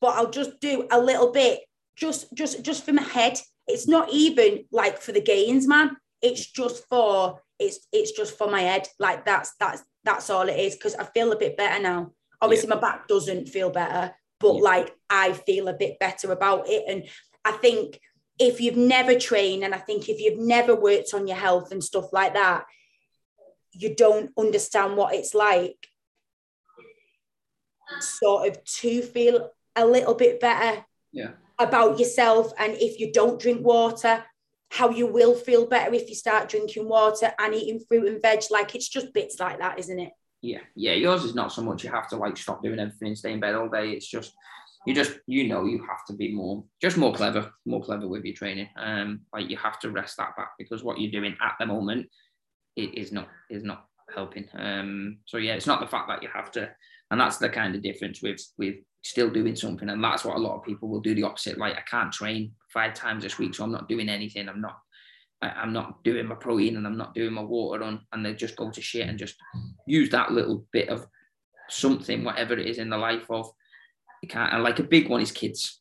but 0.00 0.14
I'll 0.14 0.30
just 0.30 0.60
do 0.60 0.86
a 0.90 1.00
little 1.00 1.32
bit, 1.32 1.60
just, 1.96 2.32
just, 2.34 2.62
just 2.62 2.84
for 2.84 2.92
my 2.92 3.02
head. 3.02 3.40
It's 3.66 3.88
not 3.88 4.10
even 4.12 4.64
like 4.70 4.98
for 4.98 5.12
the 5.12 5.22
gains, 5.22 5.66
man. 5.66 5.96
It's 6.20 6.46
just 6.46 6.86
for 6.88 7.40
it's 7.58 7.80
it's 7.92 8.12
just 8.12 8.38
for 8.38 8.48
my 8.50 8.60
head. 8.60 8.88
Like 8.98 9.24
that's 9.24 9.54
that's 9.60 9.82
that's 10.04 10.30
all 10.30 10.48
it 10.48 10.58
is. 10.58 10.74
Because 10.74 10.94
I 10.94 11.04
feel 11.04 11.32
a 11.32 11.38
bit 11.38 11.56
better 11.56 11.82
now. 11.82 12.12
Obviously, 12.40 12.68
yeah. 12.68 12.74
my 12.76 12.80
back 12.80 13.08
doesn't 13.08 13.48
feel 13.48 13.70
better, 13.70 14.14
but 14.40 14.56
yeah. 14.56 14.60
like 14.60 14.94
I 15.10 15.32
feel 15.32 15.68
a 15.68 15.74
bit 15.74 15.98
better 15.98 16.32
about 16.32 16.68
it. 16.68 16.84
And 16.88 17.04
I 17.44 17.52
think 17.52 18.00
if 18.38 18.60
you've 18.60 18.76
never 18.76 19.18
trained, 19.18 19.64
and 19.64 19.74
I 19.74 19.78
think 19.78 20.08
if 20.08 20.20
you've 20.20 20.38
never 20.38 20.74
worked 20.74 21.14
on 21.14 21.26
your 21.26 21.36
health 21.36 21.72
and 21.72 21.82
stuff 21.82 22.12
like 22.12 22.34
that, 22.34 22.64
you 23.72 23.94
don't 23.94 24.30
understand 24.38 24.96
what 24.96 25.14
it's 25.14 25.34
like 25.34 25.76
sort 28.00 28.48
of 28.48 28.64
to 28.64 29.02
feel 29.02 29.50
a 29.76 29.86
little 29.86 30.14
bit 30.14 30.40
better 30.40 30.84
yeah. 31.12 31.30
about 31.58 31.98
yourself. 31.98 32.52
And 32.58 32.74
if 32.74 33.00
you 33.00 33.12
don't 33.12 33.40
drink 33.40 33.64
water, 33.64 34.24
how 34.70 34.90
you 34.90 35.06
will 35.06 35.34
feel 35.34 35.66
better 35.66 35.94
if 35.94 36.08
you 36.08 36.14
start 36.14 36.48
drinking 36.48 36.88
water 36.88 37.32
and 37.38 37.54
eating 37.54 37.80
fruit 37.88 38.06
and 38.06 38.20
veg. 38.20 38.42
Like 38.50 38.74
it's 38.74 38.88
just 38.88 39.14
bits 39.14 39.40
like 39.40 39.58
that, 39.60 39.78
isn't 39.78 39.98
it? 39.98 40.12
Yeah, 40.40 40.60
yeah. 40.76 40.92
Yours 40.92 41.24
is 41.24 41.34
not 41.34 41.52
so 41.52 41.62
much 41.62 41.82
you 41.84 41.90
have 41.90 42.08
to 42.08 42.16
like 42.16 42.36
stop 42.36 42.62
doing 42.62 42.78
everything 42.78 43.08
and 43.08 43.18
stay 43.18 43.32
in 43.32 43.40
bed 43.40 43.54
all 43.54 43.68
day. 43.68 43.90
It's 43.90 44.08
just 44.08 44.32
you 44.86 44.94
just 44.94 45.18
you 45.26 45.48
know 45.48 45.64
you 45.64 45.84
have 45.88 46.04
to 46.06 46.12
be 46.12 46.32
more 46.32 46.64
just 46.80 46.96
more 46.96 47.12
clever, 47.12 47.50
more 47.66 47.82
clever 47.82 48.06
with 48.06 48.24
your 48.24 48.34
training. 48.34 48.68
Um, 48.76 49.20
like 49.32 49.50
you 49.50 49.56
have 49.56 49.78
to 49.80 49.90
rest 49.90 50.16
that 50.18 50.36
back 50.36 50.52
because 50.58 50.84
what 50.84 51.00
you're 51.00 51.10
doing 51.10 51.36
at 51.42 51.56
the 51.58 51.66
moment 51.66 52.06
it 52.76 52.94
is 52.94 53.12
not 53.12 53.28
is 53.50 53.64
not 53.64 53.86
helping. 54.14 54.48
Um, 54.56 55.18
so 55.26 55.36
yeah, 55.38 55.54
it's 55.54 55.66
not 55.66 55.80
the 55.80 55.86
fact 55.86 56.08
that 56.08 56.22
you 56.22 56.28
have 56.32 56.50
to, 56.52 56.70
and 57.10 57.20
that's 57.20 57.38
the 57.38 57.48
kind 57.48 57.74
of 57.74 57.82
difference 57.82 58.22
with 58.22 58.40
with 58.56 58.76
still 59.02 59.30
doing 59.30 59.56
something, 59.56 59.88
and 59.88 60.02
that's 60.02 60.24
what 60.24 60.36
a 60.36 60.40
lot 60.40 60.56
of 60.56 60.64
people 60.64 60.88
will 60.88 61.00
do 61.00 61.14
the 61.14 61.24
opposite. 61.24 61.58
Like 61.58 61.76
I 61.76 61.82
can't 61.82 62.12
train 62.12 62.52
five 62.72 62.94
times 62.94 63.24
this 63.24 63.38
week, 63.38 63.54
so 63.54 63.64
I'm 63.64 63.72
not 63.72 63.88
doing 63.88 64.08
anything. 64.08 64.48
I'm 64.48 64.60
not 64.60 64.78
I'm 65.40 65.72
not 65.72 66.02
doing 66.02 66.26
my 66.26 66.34
protein 66.34 66.76
and 66.76 66.86
I'm 66.86 66.96
not 66.96 67.14
doing 67.14 67.32
my 67.32 67.42
water 67.42 67.84
on, 67.84 68.00
and 68.12 68.24
they 68.24 68.34
just 68.34 68.56
go 68.56 68.70
to 68.70 68.80
shit 68.80 69.08
and 69.08 69.18
just 69.18 69.36
use 69.86 70.10
that 70.10 70.32
little 70.32 70.64
bit 70.72 70.88
of 70.88 71.06
something, 71.70 72.24
whatever 72.24 72.54
it 72.54 72.66
is 72.66 72.78
in 72.78 72.90
the 72.90 72.98
life 72.98 73.30
of. 73.30 73.50
Can't, 74.28 74.52
and 74.52 74.64
like 74.64 74.80
a 74.80 74.84
big 74.84 75.08
one 75.08 75.20
is 75.20 75.30
kids. 75.30 75.80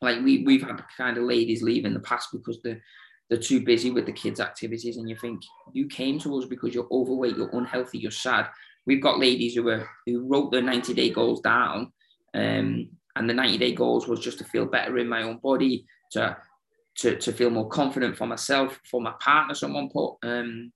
Like 0.00 0.22
we 0.22 0.44
we've 0.44 0.62
had 0.62 0.82
kind 0.96 1.18
of 1.18 1.24
ladies 1.24 1.62
leave 1.62 1.84
in 1.84 1.92
the 1.92 2.00
past 2.00 2.28
because 2.32 2.60
the 2.62 2.80
they're 3.28 3.38
too 3.38 3.64
busy 3.64 3.90
with 3.90 4.06
the 4.06 4.12
kids' 4.12 4.40
activities, 4.40 4.96
and 4.96 5.08
you 5.08 5.16
think 5.16 5.42
you 5.72 5.86
came 5.88 6.18
to 6.20 6.38
us 6.38 6.46
because 6.46 6.74
you're 6.74 6.88
overweight, 6.90 7.36
you're 7.36 7.50
unhealthy, 7.50 7.98
you're 7.98 8.10
sad. 8.10 8.48
We've 8.86 9.02
got 9.02 9.18
ladies 9.18 9.54
who 9.54 9.68
are 9.68 9.88
who 10.06 10.26
wrote 10.26 10.52
their 10.52 10.62
90 10.62 10.94
day 10.94 11.10
goals 11.10 11.40
down, 11.40 11.92
um, 12.34 12.88
and 13.16 13.28
the 13.28 13.34
90 13.34 13.58
day 13.58 13.72
goals 13.72 14.06
was 14.06 14.20
just 14.20 14.38
to 14.38 14.44
feel 14.44 14.64
better 14.64 14.96
in 14.98 15.08
my 15.08 15.22
own 15.22 15.38
body, 15.42 15.84
to 16.12 16.36
to, 16.98 17.16
to 17.18 17.32
feel 17.32 17.50
more 17.50 17.68
confident 17.68 18.16
for 18.16 18.26
myself, 18.26 18.80
for 18.90 19.00
my 19.00 19.12
partner. 19.20 19.54
Someone 19.54 19.90
put 19.90 20.16
um, 20.22 20.72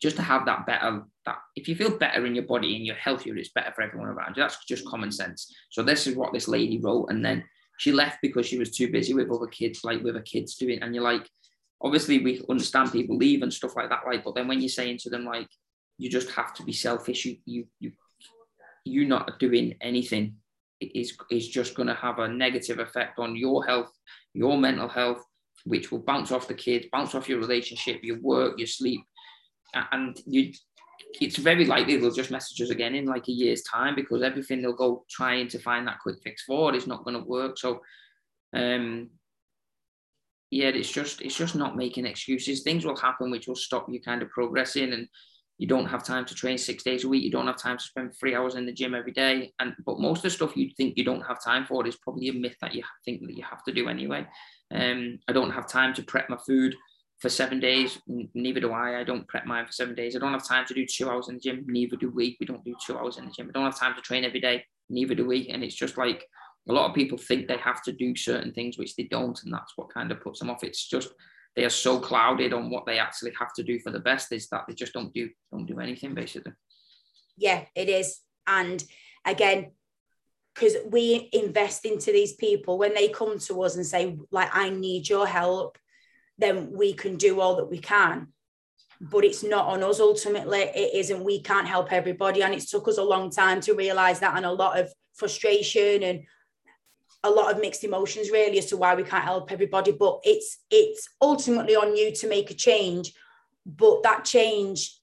just 0.00 0.16
to 0.16 0.22
have 0.22 0.46
that 0.46 0.66
better. 0.66 1.02
That 1.24 1.38
if 1.56 1.68
you 1.68 1.74
feel 1.74 1.96
better 1.96 2.24
in 2.26 2.34
your 2.34 2.44
body 2.44 2.76
and 2.76 2.86
you're 2.86 2.96
healthier, 2.96 3.36
it's 3.36 3.50
better 3.50 3.72
for 3.72 3.82
everyone 3.82 4.08
around 4.08 4.36
you. 4.36 4.42
That's 4.42 4.64
just 4.64 4.86
common 4.86 5.10
sense. 5.10 5.54
So 5.70 5.82
this 5.82 6.06
is 6.06 6.16
what 6.16 6.32
this 6.32 6.48
lady 6.48 6.78
wrote, 6.78 7.06
and 7.10 7.24
then 7.24 7.44
she 7.78 7.92
left 7.92 8.18
because 8.20 8.46
she 8.46 8.58
was 8.58 8.70
too 8.70 8.90
busy 8.90 9.14
with 9.14 9.30
other 9.30 9.46
kids, 9.46 9.84
like 9.84 10.02
with 10.02 10.16
her 10.16 10.22
kids 10.22 10.56
doing. 10.56 10.82
And 10.82 10.94
you're 10.94 11.04
like, 11.04 11.28
obviously 11.80 12.18
we 12.18 12.42
understand 12.50 12.92
people 12.92 13.16
leave 13.16 13.42
and 13.42 13.52
stuff 13.52 13.76
like 13.76 13.88
that, 13.88 14.04
right? 14.04 14.22
But 14.22 14.34
then 14.34 14.48
when 14.48 14.60
you're 14.60 14.68
saying 14.68 14.98
to 14.98 15.10
them 15.10 15.24
like, 15.24 15.48
you 15.96 16.10
just 16.10 16.30
have 16.32 16.54
to 16.54 16.62
be 16.62 16.72
selfish, 16.72 17.24
you 17.24 17.36
you 17.44 17.66
you 17.80 17.92
you 18.84 19.06
not 19.06 19.38
doing 19.38 19.74
anything 19.80 20.36
is 20.80 21.16
is 21.30 21.48
just 21.48 21.74
going 21.74 21.88
to 21.88 21.94
have 21.94 22.18
a 22.18 22.28
negative 22.28 22.78
effect 22.78 23.18
on 23.18 23.36
your 23.36 23.64
health, 23.64 23.90
your 24.32 24.56
mental 24.56 24.88
health, 24.88 25.24
which 25.64 25.90
will 25.90 26.00
bounce 26.00 26.32
off 26.32 26.48
the 26.48 26.54
kids, 26.54 26.86
bounce 26.92 27.14
off 27.14 27.28
your 27.28 27.38
relationship, 27.38 28.00
your 28.02 28.20
work, 28.20 28.58
your 28.58 28.66
sleep, 28.66 29.00
and 29.92 30.20
you. 30.26 30.52
It's 31.20 31.36
very 31.36 31.64
likely 31.64 31.96
they'll 31.96 32.10
just 32.10 32.30
message 32.30 32.60
us 32.60 32.70
again 32.70 32.94
in 32.94 33.06
like 33.06 33.28
a 33.28 33.32
year's 33.32 33.62
time 33.62 33.94
because 33.94 34.22
everything 34.22 34.60
they'll 34.60 34.72
go 34.72 35.04
trying 35.08 35.48
to 35.48 35.58
find 35.58 35.86
that 35.86 36.00
quick 36.00 36.16
fix 36.22 36.42
for 36.42 36.74
is 36.74 36.86
not 36.86 37.04
going 37.04 37.16
to 37.16 37.24
work. 37.24 37.56
So, 37.56 37.80
um, 38.52 39.08
yeah, 40.50 40.68
it's 40.68 40.90
just 40.90 41.22
it's 41.22 41.36
just 41.36 41.54
not 41.54 41.76
making 41.76 42.06
excuses. 42.06 42.62
Things 42.62 42.84
will 42.84 42.96
happen 42.96 43.30
which 43.30 43.46
will 43.46 43.56
stop 43.56 43.86
you 43.88 44.00
kind 44.02 44.22
of 44.22 44.30
progressing, 44.30 44.92
and 44.92 45.08
you 45.58 45.66
don't 45.66 45.86
have 45.86 46.04
time 46.04 46.24
to 46.24 46.34
train 46.34 46.56
six 46.56 46.82
days 46.82 47.04
a 47.04 47.08
week. 47.08 47.24
You 47.24 47.30
don't 47.30 47.46
have 47.46 47.58
time 47.58 47.76
to 47.76 47.84
spend 47.84 48.14
three 48.14 48.34
hours 48.34 48.54
in 48.54 48.64
the 48.64 48.72
gym 48.72 48.94
every 48.94 49.12
day. 49.12 49.52
And 49.58 49.74
but 49.84 49.98
most 49.98 50.18
of 50.18 50.22
the 50.24 50.30
stuff 50.30 50.56
you 50.56 50.70
think 50.76 50.96
you 50.96 51.04
don't 51.04 51.26
have 51.26 51.42
time 51.42 51.66
for 51.66 51.86
is 51.86 51.96
probably 51.96 52.28
a 52.28 52.32
myth 52.32 52.56
that 52.60 52.74
you 52.74 52.82
think 53.04 53.22
that 53.26 53.36
you 53.36 53.44
have 53.48 53.64
to 53.64 53.72
do 53.72 53.88
anyway. 53.88 54.26
Um, 54.72 55.18
I 55.28 55.32
don't 55.32 55.50
have 55.50 55.68
time 55.68 55.94
to 55.94 56.02
prep 56.02 56.30
my 56.30 56.38
food 56.46 56.76
for 57.18 57.28
seven 57.28 57.58
days. 57.58 57.98
Neither 58.06 58.60
do 58.60 58.72
I. 58.72 59.00
I 59.00 59.04
don't 59.04 59.26
prep 59.26 59.46
mine 59.46 59.66
for 59.66 59.72
seven 59.72 59.96
days. 59.96 60.14
I 60.14 60.20
don't 60.20 60.32
have 60.32 60.46
time 60.46 60.64
to 60.66 60.74
do 60.74 60.86
two 60.86 61.10
hours 61.10 61.28
in 61.28 61.34
the 61.34 61.40
gym. 61.40 61.64
Neither 61.66 61.96
do 61.96 62.10
we. 62.10 62.36
We 62.38 62.46
don't 62.46 62.64
do 62.64 62.74
two 62.86 62.96
hours 62.96 63.18
in 63.18 63.26
the 63.26 63.32
gym. 63.32 63.48
I 63.48 63.52
don't 63.52 63.64
have 63.64 63.78
time 63.78 63.96
to 63.96 64.00
train 64.00 64.24
every 64.24 64.40
day. 64.40 64.64
Neither 64.88 65.16
do 65.16 65.26
we. 65.26 65.48
And 65.48 65.64
it's 65.64 65.74
just 65.74 65.98
like 65.98 66.24
a 66.68 66.72
lot 66.72 66.88
of 66.88 66.94
people 66.94 67.18
think 67.18 67.48
they 67.48 67.56
have 67.56 67.82
to 67.82 67.92
do 67.92 68.14
certain 68.14 68.52
things 68.52 68.78
which 68.78 68.94
they 68.94 69.04
don't 69.04 69.42
and 69.42 69.52
that's 69.52 69.72
what 69.76 69.92
kind 69.92 70.12
of 70.12 70.20
puts 70.20 70.38
them 70.38 70.50
off 70.50 70.62
it's 70.62 70.86
just 70.86 71.08
they 71.58 71.64
are 71.64 71.70
so 71.70 71.98
clouded 71.98 72.52
on 72.52 72.70
what 72.70 72.86
they 72.86 73.00
actually 73.00 73.32
have 73.36 73.52
to 73.54 73.64
do 73.64 73.80
for 73.80 73.90
the 73.90 73.98
best 73.98 74.30
is 74.30 74.48
that 74.48 74.62
they 74.68 74.74
just 74.74 74.92
don't 74.92 75.12
do 75.12 75.28
don't 75.50 75.66
do 75.66 75.80
anything 75.80 76.14
basically. 76.14 76.52
Yeah 77.36 77.64
it 77.74 77.88
is. 77.88 78.20
And 78.46 78.82
again 79.24 79.72
because 80.54 80.76
we 80.86 81.28
invest 81.32 81.84
into 81.84 82.12
these 82.12 82.34
people 82.34 82.78
when 82.78 82.94
they 82.94 83.08
come 83.08 83.38
to 83.38 83.62
us 83.62 83.76
and 83.76 83.86
say 83.86 84.16
like 84.32 84.48
i 84.52 84.68
need 84.70 85.08
your 85.08 85.24
help 85.24 85.78
then 86.38 86.70
we 86.72 86.92
can 86.92 87.16
do 87.16 87.40
all 87.40 87.56
that 87.56 87.70
we 87.70 87.78
can. 87.78 88.28
But 89.00 89.24
it's 89.24 89.42
not 89.42 89.66
on 89.66 89.82
us 89.82 90.00
ultimately. 90.00 90.60
It 90.60 90.94
isn't. 90.94 91.24
We 91.24 91.40
can't 91.40 91.68
help 91.68 91.92
everybody. 91.92 92.42
And 92.42 92.54
it's 92.54 92.70
took 92.70 92.88
us 92.88 92.98
a 92.98 93.02
long 93.02 93.30
time 93.30 93.60
to 93.62 93.74
realize 93.74 94.20
that 94.20 94.36
and 94.36 94.46
a 94.46 94.52
lot 94.52 94.78
of 94.78 94.92
frustration 95.14 96.02
and 96.02 96.22
a 97.24 97.30
lot 97.30 97.52
of 97.52 97.60
mixed 97.60 97.84
emotions 97.84 98.30
really 98.30 98.58
as 98.58 98.66
to 98.66 98.76
why 98.76 98.94
we 98.94 99.02
can't 99.02 99.24
help 99.24 99.50
everybody 99.50 99.90
but 99.90 100.20
it's 100.24 100.58
it's 100.70 101.08
ultimately 101.20 101.74
on 101.74 101.96
you 101.96 102.12
to 102.14 102.28
make 102.28 102.50
a 102.50 102.54
change 102.54 103.12
but 103.66 104.02
that 104.02 104.24
change 104.24 104.98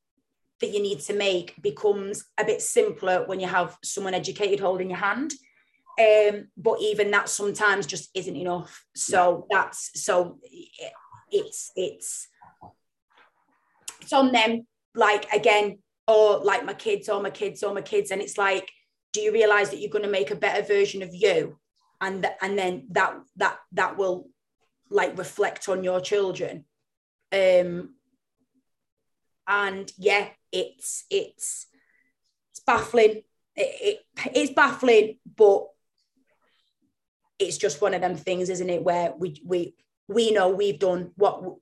that 0.62 0.72
you 0.72 0.82
need 0.82 1.00
to 1.02 1.14
make 1.14 1.62
becomes 1.62 2.26
a 2.38 2.46
bit 2.46 2.62
simpler 2.62 3.26
when 3.28 3.40
you 3.40 3.48
have 3.48 3.78
someone 3.84 4.14
educated 4.14 4.60
holding 4.60 4.90
your 4.90 5.00
hand. 5.00 5.34
Um, 6.00 6.48
but 6.58 6.82
even 6.82 7.12
that 7.12 7.30
sometimes 7.30 7.86
just 7.86 8.10
isn't 8.14 8.36
enough. 8.36 8.86
So 8.96 9.48
that's 9.50 9.92
so 10.04 10.40
it's 11.32 11.72
it's 11.76 12.28
it's 14.02 14.14
on 14.14 14.32
them 14.32 14.66
like 14.94 15.32
again 15.32 15.80
or 16.08 16.40
like 16.40 16.66
my 16.66 16.74
kids 16.74 17.10
or 17.10 17.22
my 17.22 17.30
kids 17.30 17.64
or 17.64 17.74
my 17.74 17.82
kids. 17.82 18.12
And 18.12 18.22
it's 18.22 18.38
like 18.38 18.70
do 19.14 19.22
you 19.22 19.32
realize 19.32 19.70
that 19.70 19.80
you're 19.80 19.90
going 19.90 20.04
to 20.04 20.10
make 20.10 20.32
a 20.32 20.36
better 20.36 20.62
version 20.62 21.02
of 21.02 21.10
you 21.14 21.58
and 22.02 22.24
th- 22.24 22.36
and 22.42 22.58
then 22.58 22.88
that 22.92 23.18
that 23.38 23.58
that 23.74 23.98
will 23.98 24.30
like 24.90 25.18
reflect 25.18 25.70
on 25.70 25.84
your 25.84 26.02
children. 26.02 26.66
Um 27.32 27.96
and 29.48 29.92
yeah 29.98 30.28
it's 30.52 31.06
it's 31.10 31.68
it's 32.52 32.60
baffling. 32.66 33.24
It, 33.56 34.00
it 34.16 34.32
it's 34.34 34.54
baffling 34.54 35.20
but 35.36 35.68
it's 37.38 37.58
just 37.58 37.82
one 37.82 37.94
of 37.94 38.02
them 38.02 38.16
things 38.16 38.50
isn't 38.50 38.70
it 38.70 38.84
where 38.84 39.14
we 39.18 39.42
we 39.46 39.76
we 40.08 40.32
know 40.32 40.50
we've 40.50 40.80
done 40.80 41.12
what 41.16 41.58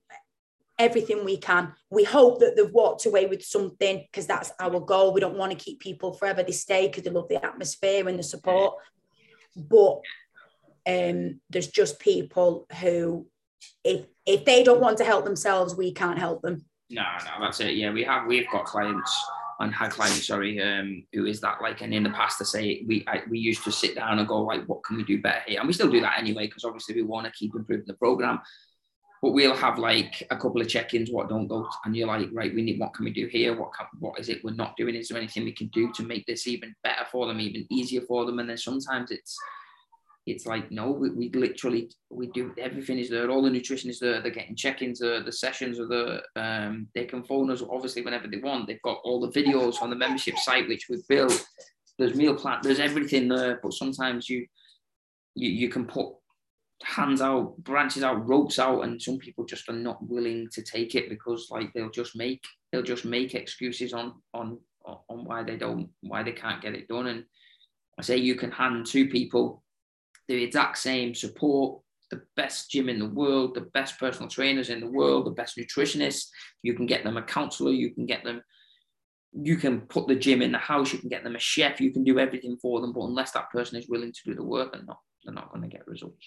everything 0.80 1.24
we 1.24 1.38
can. 1.38 1.74
We 1.89 2.04
hope 2.04 2.39
that 2.39 2.56
they've 2.56 2.72
walked 2.72 3.06
away 3.06 3.26
with 3.26 3.43
something 3.43 4.06
because 4.12 4.28
that's 4.28 4.52
our 4.60 4.80
goal. 4.80 5.13
We 5.13 5.22
don't 5.22 5.38
want 5.38 5.52
to 5.52 5.58
keep 5.63 5.80
people 5.80 6.13
forever. 6.13 6.43
They 6.43 6.52
stay 6.52 6.88
because 6.88 7.04
they 7.04 7.10
love 7.10 7.30
the 7.30 7.43
atmosphere 7.43 8.08
and 8.08 8.17
the 8.17 8.24
support. 8.24 8.76
But 9.56 10.02
um, 10.88 11.39
there's 11.50 11.67
just 11.67 12.00
people 12.00 12.67
who, 12.80 13.28
if 13.84 14.06
if 14.26 14.46
they 14.46 14.63
don't 14.63 14.82
want 14.82 14.98
to 14.98 15.06
help 15.06 15.26
themselves, 15.26 15.76
we 15.76 15.93
can't 15.93 16.19
help 16.19 16.41
them. 16.41 16.65
No, 16.89 17.04
no, 17.26 17.46
that's 17.46 17.60
it. 17.60 17.76
Yeah, 17.76 17.91
we 17.91 18.04
have 18.04 18.28
we've 18.28 18.50
got 18.52 18.65
clients 18.65 19.15
and 19.60 19.74
had 19.74 19.91
clients, 19.91 20.28
sorry, 20.28 20.62
um, 20.62 21.06
who 21.13 21.26
is 21.26 21.39
that 21.41 21.62
like? 21.62 21.82
And 21.82 21.93
in 21.93 22.04
the 22.04 22.10
past, 22.10 22.38
to 22.39 22.46
say 22.46 22.84
we 22.88 23.06
I, 23.08 23.22
we 23.30 23.39
used 23.39 23.63
to 23.63 23.72
sit 23.72 23.96
down 23.96 24.19
and 24.19 24.28
go 24.28 24.41
like, 24.41 24.65
what 24.65 24.84
can 24.84 24.98
we 24.98 25.04
do 25.04 25.22
better 25.22 25.41
here? 25.48 25.60
And 25.60 25.67
we 25.67 25.74
still 25.74 25.91
do 25.91 26.02
that 26.02 26.19
anyway 26.19 26.48
because 26.48 26.63
obviously 26.63 26.96
we 26.96 27.04
want 27.04 27.26
to 27.26 27.32
keep 27.32 27.56
improving 27.56 27.86
the 27.88 27.93
program. 27.93 28.39
But 29.22 29.32
we'll 29.32 29.56
have 29.56 29.80
like 29.80 30.28
a 30.32 30.36
couple 30.36 30.60
of 30.60 30.67
check-ins, 30.67 31.10
what 31.10 31.30
don't 31.30 31.48
go, 31.48 31.65
and 31.86 31.96
you're 31.96 32.08
like, 32.08 32.28
right, 32.34 32.54
we 32.54 32.62
need 32.62 32.78
what 32.78 32.93
can 32.93 33.06
we 33.06 33.12
do 33.12 33.28
here? 33.28 33.58
What 33.58 33.74
can, 33.74 33.88
what 34.00 34.19
is 34.19 34.28
it 34.28 34.43
we're 34.43 34.52
not 34.52 34.76
doing? 34.76 34.96
Is 34.96 35.08
there 35.08 35.17
anything 35.17 35.46
we 35.46 35.54
can 35.54 35.67
do 35.67 35.93
to 35.93 36.04
make 36.04 36.26
this 36.26 36.46
even 36.46 36.76
better 36.84 37.06
for 37.10 37.28
them, 37.28 37.39
even 37.39 37.65
easier 37.69 38.02
for 38.02 38.26
them? 38.26 38.39
And 38.39 38.50
then 38.50 38.58
sometimes 38.58 39.12
it's 39.12 39.38
it's 40.25 40.45
like 40.45 40.71
no, 40.71 40.91
we, 40.91 41.09
we 41.09 41.29
literally 41.31 41.89
we 42.09 42.27
do 42.27 42.53
everything 42.57 42.97
is 42.97 43.09
there. 43.09 43.29
All 43.29 43.41
the 43.41 43.49
nutrition 43.49 43.89
is 43.89 43.99
there. 43.99 44.21
They're 44.21 44.31
getting 44.31 44.55
check-ins. 44.55 44.99
The, 44.99 45.21
the 45.25 45.31
sessions 45.31 45.79
are 45.79 45.88
the 45.88 46.21
um, 46.36 46.88
they 46.95 47.05
can 47.05 47.23
phone 47.23 47.51
us 47.51 47.62
obviously 47.69 48.03
whenever 48.03 48.27
they 48.27 48.38
want. 48.38 48.67
They've 48.67 48.81
got 48.83 48.99
all 49.03 49.19
the 49.19 49.39
videos 49.39 49.81
on 49.81 49.89
the 49.89 49.95
membership 49.95 50.38
site 50.38 50.67
which 50.67 50.88
we've 50.89 51.07
built. 51.07 51.45
There's 51.99 52.15
meal 52.15 52.36
plan. 52.36 52.59
There's 52.63 52.79
everything 52.79 53.27
there. 53.27 53.59
But 53.62 53.73
sometimes 53.73 54.29
you 54.29 54.47
you 55.36 55.49
you 55.49 55.69
can 55.69 55.86
put 55.86 56.07
hands 56.83 57.21
out, 57.21 57.57
branches 57.57 58.03
out, 58.03 58.27
ropes 58.27 58.59
out, 58.59 58.81
and 58.81 59.01
some 59.01 59.17
people 59.17 59.45
just 59.45 59.67
are 59.69 59.73
not 59.73 60.05
willing 60.07 60.47
to 60.53 60.62
take 60.62 60.95
it 60.95 61.09
because 61.09 61.47
like 61.49 61.71
they'll 61.73 61.89
just 61.89 62.15
make 62.15 62.43
they'll 62.71 62.81
just 62.81 63.05
make 63.05 63.36
excuses 63.36 63.93
on 63.93 64.13
on 64.33 64.57
on 64.86 65.25
why 65.25 65.43
they 65.43 65.57
don't 65.57 65.89
why 66.01 66.23
they 66.23 66.31
can't 66.31 66.62
get 66.62 66.75
it 66.75 66.88
done. 66.88 67.07
And 67.07 67.25
I 67.99 68.03
say 68.03 68.17
you 68.17 68.36
can 68.36 68.51
hand 68.51 68.86
two 68.86 69.09
people 69.09 69.62
the 70.27 70.43
exact 70.43 70.77
same 70.77 71.13
support, 71.13 71.81
the 72.12 72.21
best 72.36 72.69
gym 72.69 72.89
in 72.89 72.99
the 72.99 73.09
world, 73.09 73.55
the 73.55 73.62
best 73.62 73.99
personal 73.99 74.29
trainers 74.29 74.69
in 74.69 74.79
the 74.79 74.88
world, 74.88 75.25
the 75.25 75.31
best 75.31 75.57
nutritionists. 75.57 76.27
You 76.62 76.73
can 76.73 76.86
get 76.86 77.03
them 77.03 77.17
a 77.17 77.23
counselor, 77.23 77.71
you 77.71 77.93
can 77.93 78.05
get 78.05 78.23
them, 78.23 78.41
you 79.33 79.57
can 79.57 79.81
put 79.81 80.07
the 80.07 80.15
gym 80.15 80.41
in 80.41 80.51
the 80.51 80.57
house, 80.59 80.93
you 80.93 80.99
can 80.99 81.09
get 81.09 81.23
them 81.23 81.36
a 81.36 81.39
chef, 81.39 81.81
you 81.81 81.91
can 81.91 82.03
do 82.03 82.19
everything 82.19 82.57
for 82.62 82.81
them. 82.81 82.93
But 82.93 83.05
unless 83.05 83.31
that 83.31 83.49
person 83.51 83.77
is 83.77 83.89
willing 83.89 84.12
to 84.12 84.21
do 84.25 84.36
the 84.36 84.43
work, 84.43 84.73
they're 84.73 84.83
not, 84.83 84.99
they're 85.23 85.33
not 85.33 85.51
going 85.51 85.63
to 85.63 85.75
get 85.75 85.88
results. 85.88 86.25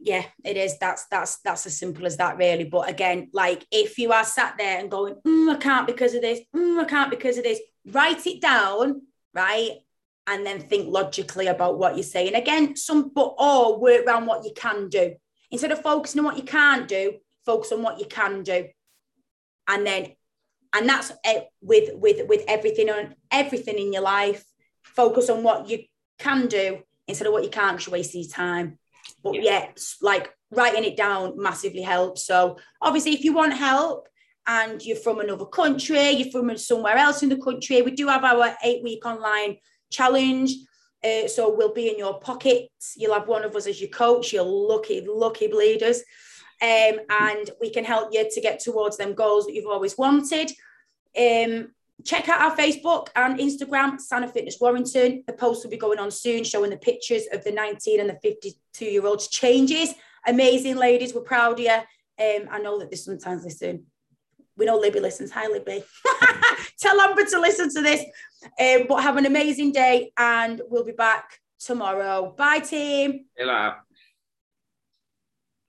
Yeah, 0.00 0.24
it 0.44 0.56
is. 0.56 0.78
That's 0.78 1.06
that's 1.10 1.38
that's 1.40 1.66
as 1.66 1.76
simple 1.76 2.06
as 2.06 2.16
that, 2.18 2.36
really. 2.36 2.64
But 2.64 2.88
again, 2.88 3.30
like 3.32 3.66
if 3.72 3.98
you 3.98 4.12
are 4.12 4.24
sat 4.24 4.54
there 4.56 4.78
and 4.78 4.90
going, 4.90 5.16
mm, 5.26 5.52
I 5.52 5.56
can't 5.56 5.88
because 5.88 6.14
of 6.14 6.22
this, 6.22 6.40
mm, 6.54 6.78
I 6.80 6.84
can't 6.84 7.10
because 7.10 7.36
of 7.36 7.44
this, 7.44 7.60
write 7.84 8.24
it 8.26 8.40
down, 8.40 9.02
right? 9.34 9.72
And 10.28 10.44
then 10.44 10.60
think 10.60 10.88
logically 10.88 11.46
about 11.46 11.78
what 11.78 11.96
you're 11.96 12.02
saying. 12.02 12.34
Again, 12.34 12.76
some 12.76 13.10
but 13.14 13.34
or 13.38 13.80
work 13.80 14.06
around 14.06 14.26
what 14.26 14.44
you 14.44 14.52
can 14.54 14.88
do. 14.88 15.14
Instead 15.50 15.72
of 15.72 15.82
focusing 15.82 16.20
on 16.20 16.26
what 16.26 16.36
you 16.36 16.42
can't 16.42 16.86
do, 16.86 17.14
focus 17.46 17.72
on 17.72 17.82
what 17.82 17.98
you 17.98 18.04
can 18.06 18.42
do. 18.42 18.66
And 19.66 19.86
then 19.86 20.12
and 20.74 20.86
that's 20.86 21.12
it 21.24 21.48
with 21.62 21.90
with 21.94 22.28
with 22.28 22.44
everything 22.46 22.90
on 22.90 23.14
everything 23.30 23.78
in 23.78 23.92
your 23.92 24.02
life. 24.02 24.44
Focus 24.82 25.30
on 25.30 25.42
what 25.42 25.68
you 25.68 25.84
can 26.18 26.46
do 26.46 26.82
instead 27.06 27.26
of 27.26 27.32
what 27.32 27.44
you 27.44 27.50
can't 27.50 27.78
because 27.78 27.86
you 27.86 27.92
waste 27.92 28.14
your 28.14 28.28
time. 28.28 28.78
But 29.24 29.34
yeah. 29.34 29.42
yeah, 29.42 29.68
like 30.02 30.30
writing 30.50 30.84
it 30.84 30.96
down 30.96 31.40
massively 31.40 31.82
helps. 31.82 32.26
So 32.26 32.58
obviously 32.82 33.14
if 33.14 33.24
you 33.24 33.32
want 33.32 33.54
help, 33.54 34.08
and 34.46 34.84
you're 34.84 34.96
from 34.96 35.20
another 35.20 35.44
country, 35.44 36.10
you're 36.10 36.30
from 36.30 36.56
somewhere 36.56 36.96
else 36.96 37.22
in 37.22 37.28
the 37.28 37.36
country, 37.36 37.82
we 37.82 37.90
do 37.90 38.08
have 38.08 38.24
our 38.24 38.56
eight 38.64 38.82
week 38.82 39.04
online 39.04 39.58
challenge. 39.90 40.52
Uh, 41.04 41.28
so 41.28 41.54
we'll 41.54 41.72
be 41.72 41.88
in 41.88 41.98
your 41.98 42.18
pockets. 42.18 42.94
You'll 42.96 43.14
have 43.14 43.28
one 43.28 43.44
of 43.44 43.54
us 43.54 43.66
as 43.66 43.80
your 43.80 43.90
coach. 43.90 44.32
You're 44.32 44.44
lucky, 44.44 45.06
lucky 45.06 45.46
bleeders. 45.46 45.98
Um, 46.60 46.98
and 47.08 47.50
we 47.60 47.70
can 47.70 47.84
help 47.84 48.08
you 48.12 48.28
to 48.28 48.40
get 48.40 48.60
towards 48.60 48.96
them 48.96 49.14
goals 49.14 49.46
that 49.46 49.54
you've 49.54 49.66
always 49.66 49.96
wanted. 49.96 50.50
Um, 51.16 51.72
check 52.04 52.28
out 52.28 52.40
our 52.40 52.56
Facebook 52.56 53.08
and 53.14 53.38
Instagram, 53.38 54.00
Sana 54.00 54.26
Fitness 54.26 54.58
Warrington. 54.60 55.22
The 55.26 55.32
post 55.32 55.62
will 55.62 55.70
be 55.70 55.76
going 55.76 56.00
on 56.00 56.10
soon, 56.10 56.42
showing 56.42 56.70
the 56.70 56.76
pictures 56.76 57.24
of 57.32 57.44
the 57.44 57.52
19 57.52 58.00
and 58.00 58.10
the 58.10 58.18
52 58.20 58.84
year 58.84 59.06
olds 59.06 59.28
changes. 59.28 59.94
Amazing 60.26 60.76
ladies, 60.76 61.14
we're 61.14 61.20
proud 61.20 61.52
of 61.52 61.60
you. 61.60 61.70
Um, 61.70 62.48
I 62.50 62.58
know 62.58 62.80
that 62.80 62.90
they 62.90 62.96
sometimes 62.96 63.44
listen 63.44 63.86
we 64.58 64.66
know 64.66 64.76
Libby 64.76 65.00
listens. 65.00 65.30
Hi, 65.30 65.46
Libby. 65.46 65.84
Tell 66.80 67.00
Amber 67.00 67.24
to 67.24 67.40
listen 67.40 67.72
to 67.72 67.80
this. 67.80 68.04
Um, 68.60 68.86
but 68.88 69.02
have 69.02 69.16
an 69.16 69.26
amazing 69.26 69.72
day, 69.72 70.12
and 70.16 70.60
we'll 70.68 70.84
be 70.84 70.92
back 70.92 71.40
tomorrow. 71.58 72.34
Bye, 72.36 72.60
team. 72.60 73.26
Hey, 73.36 73.44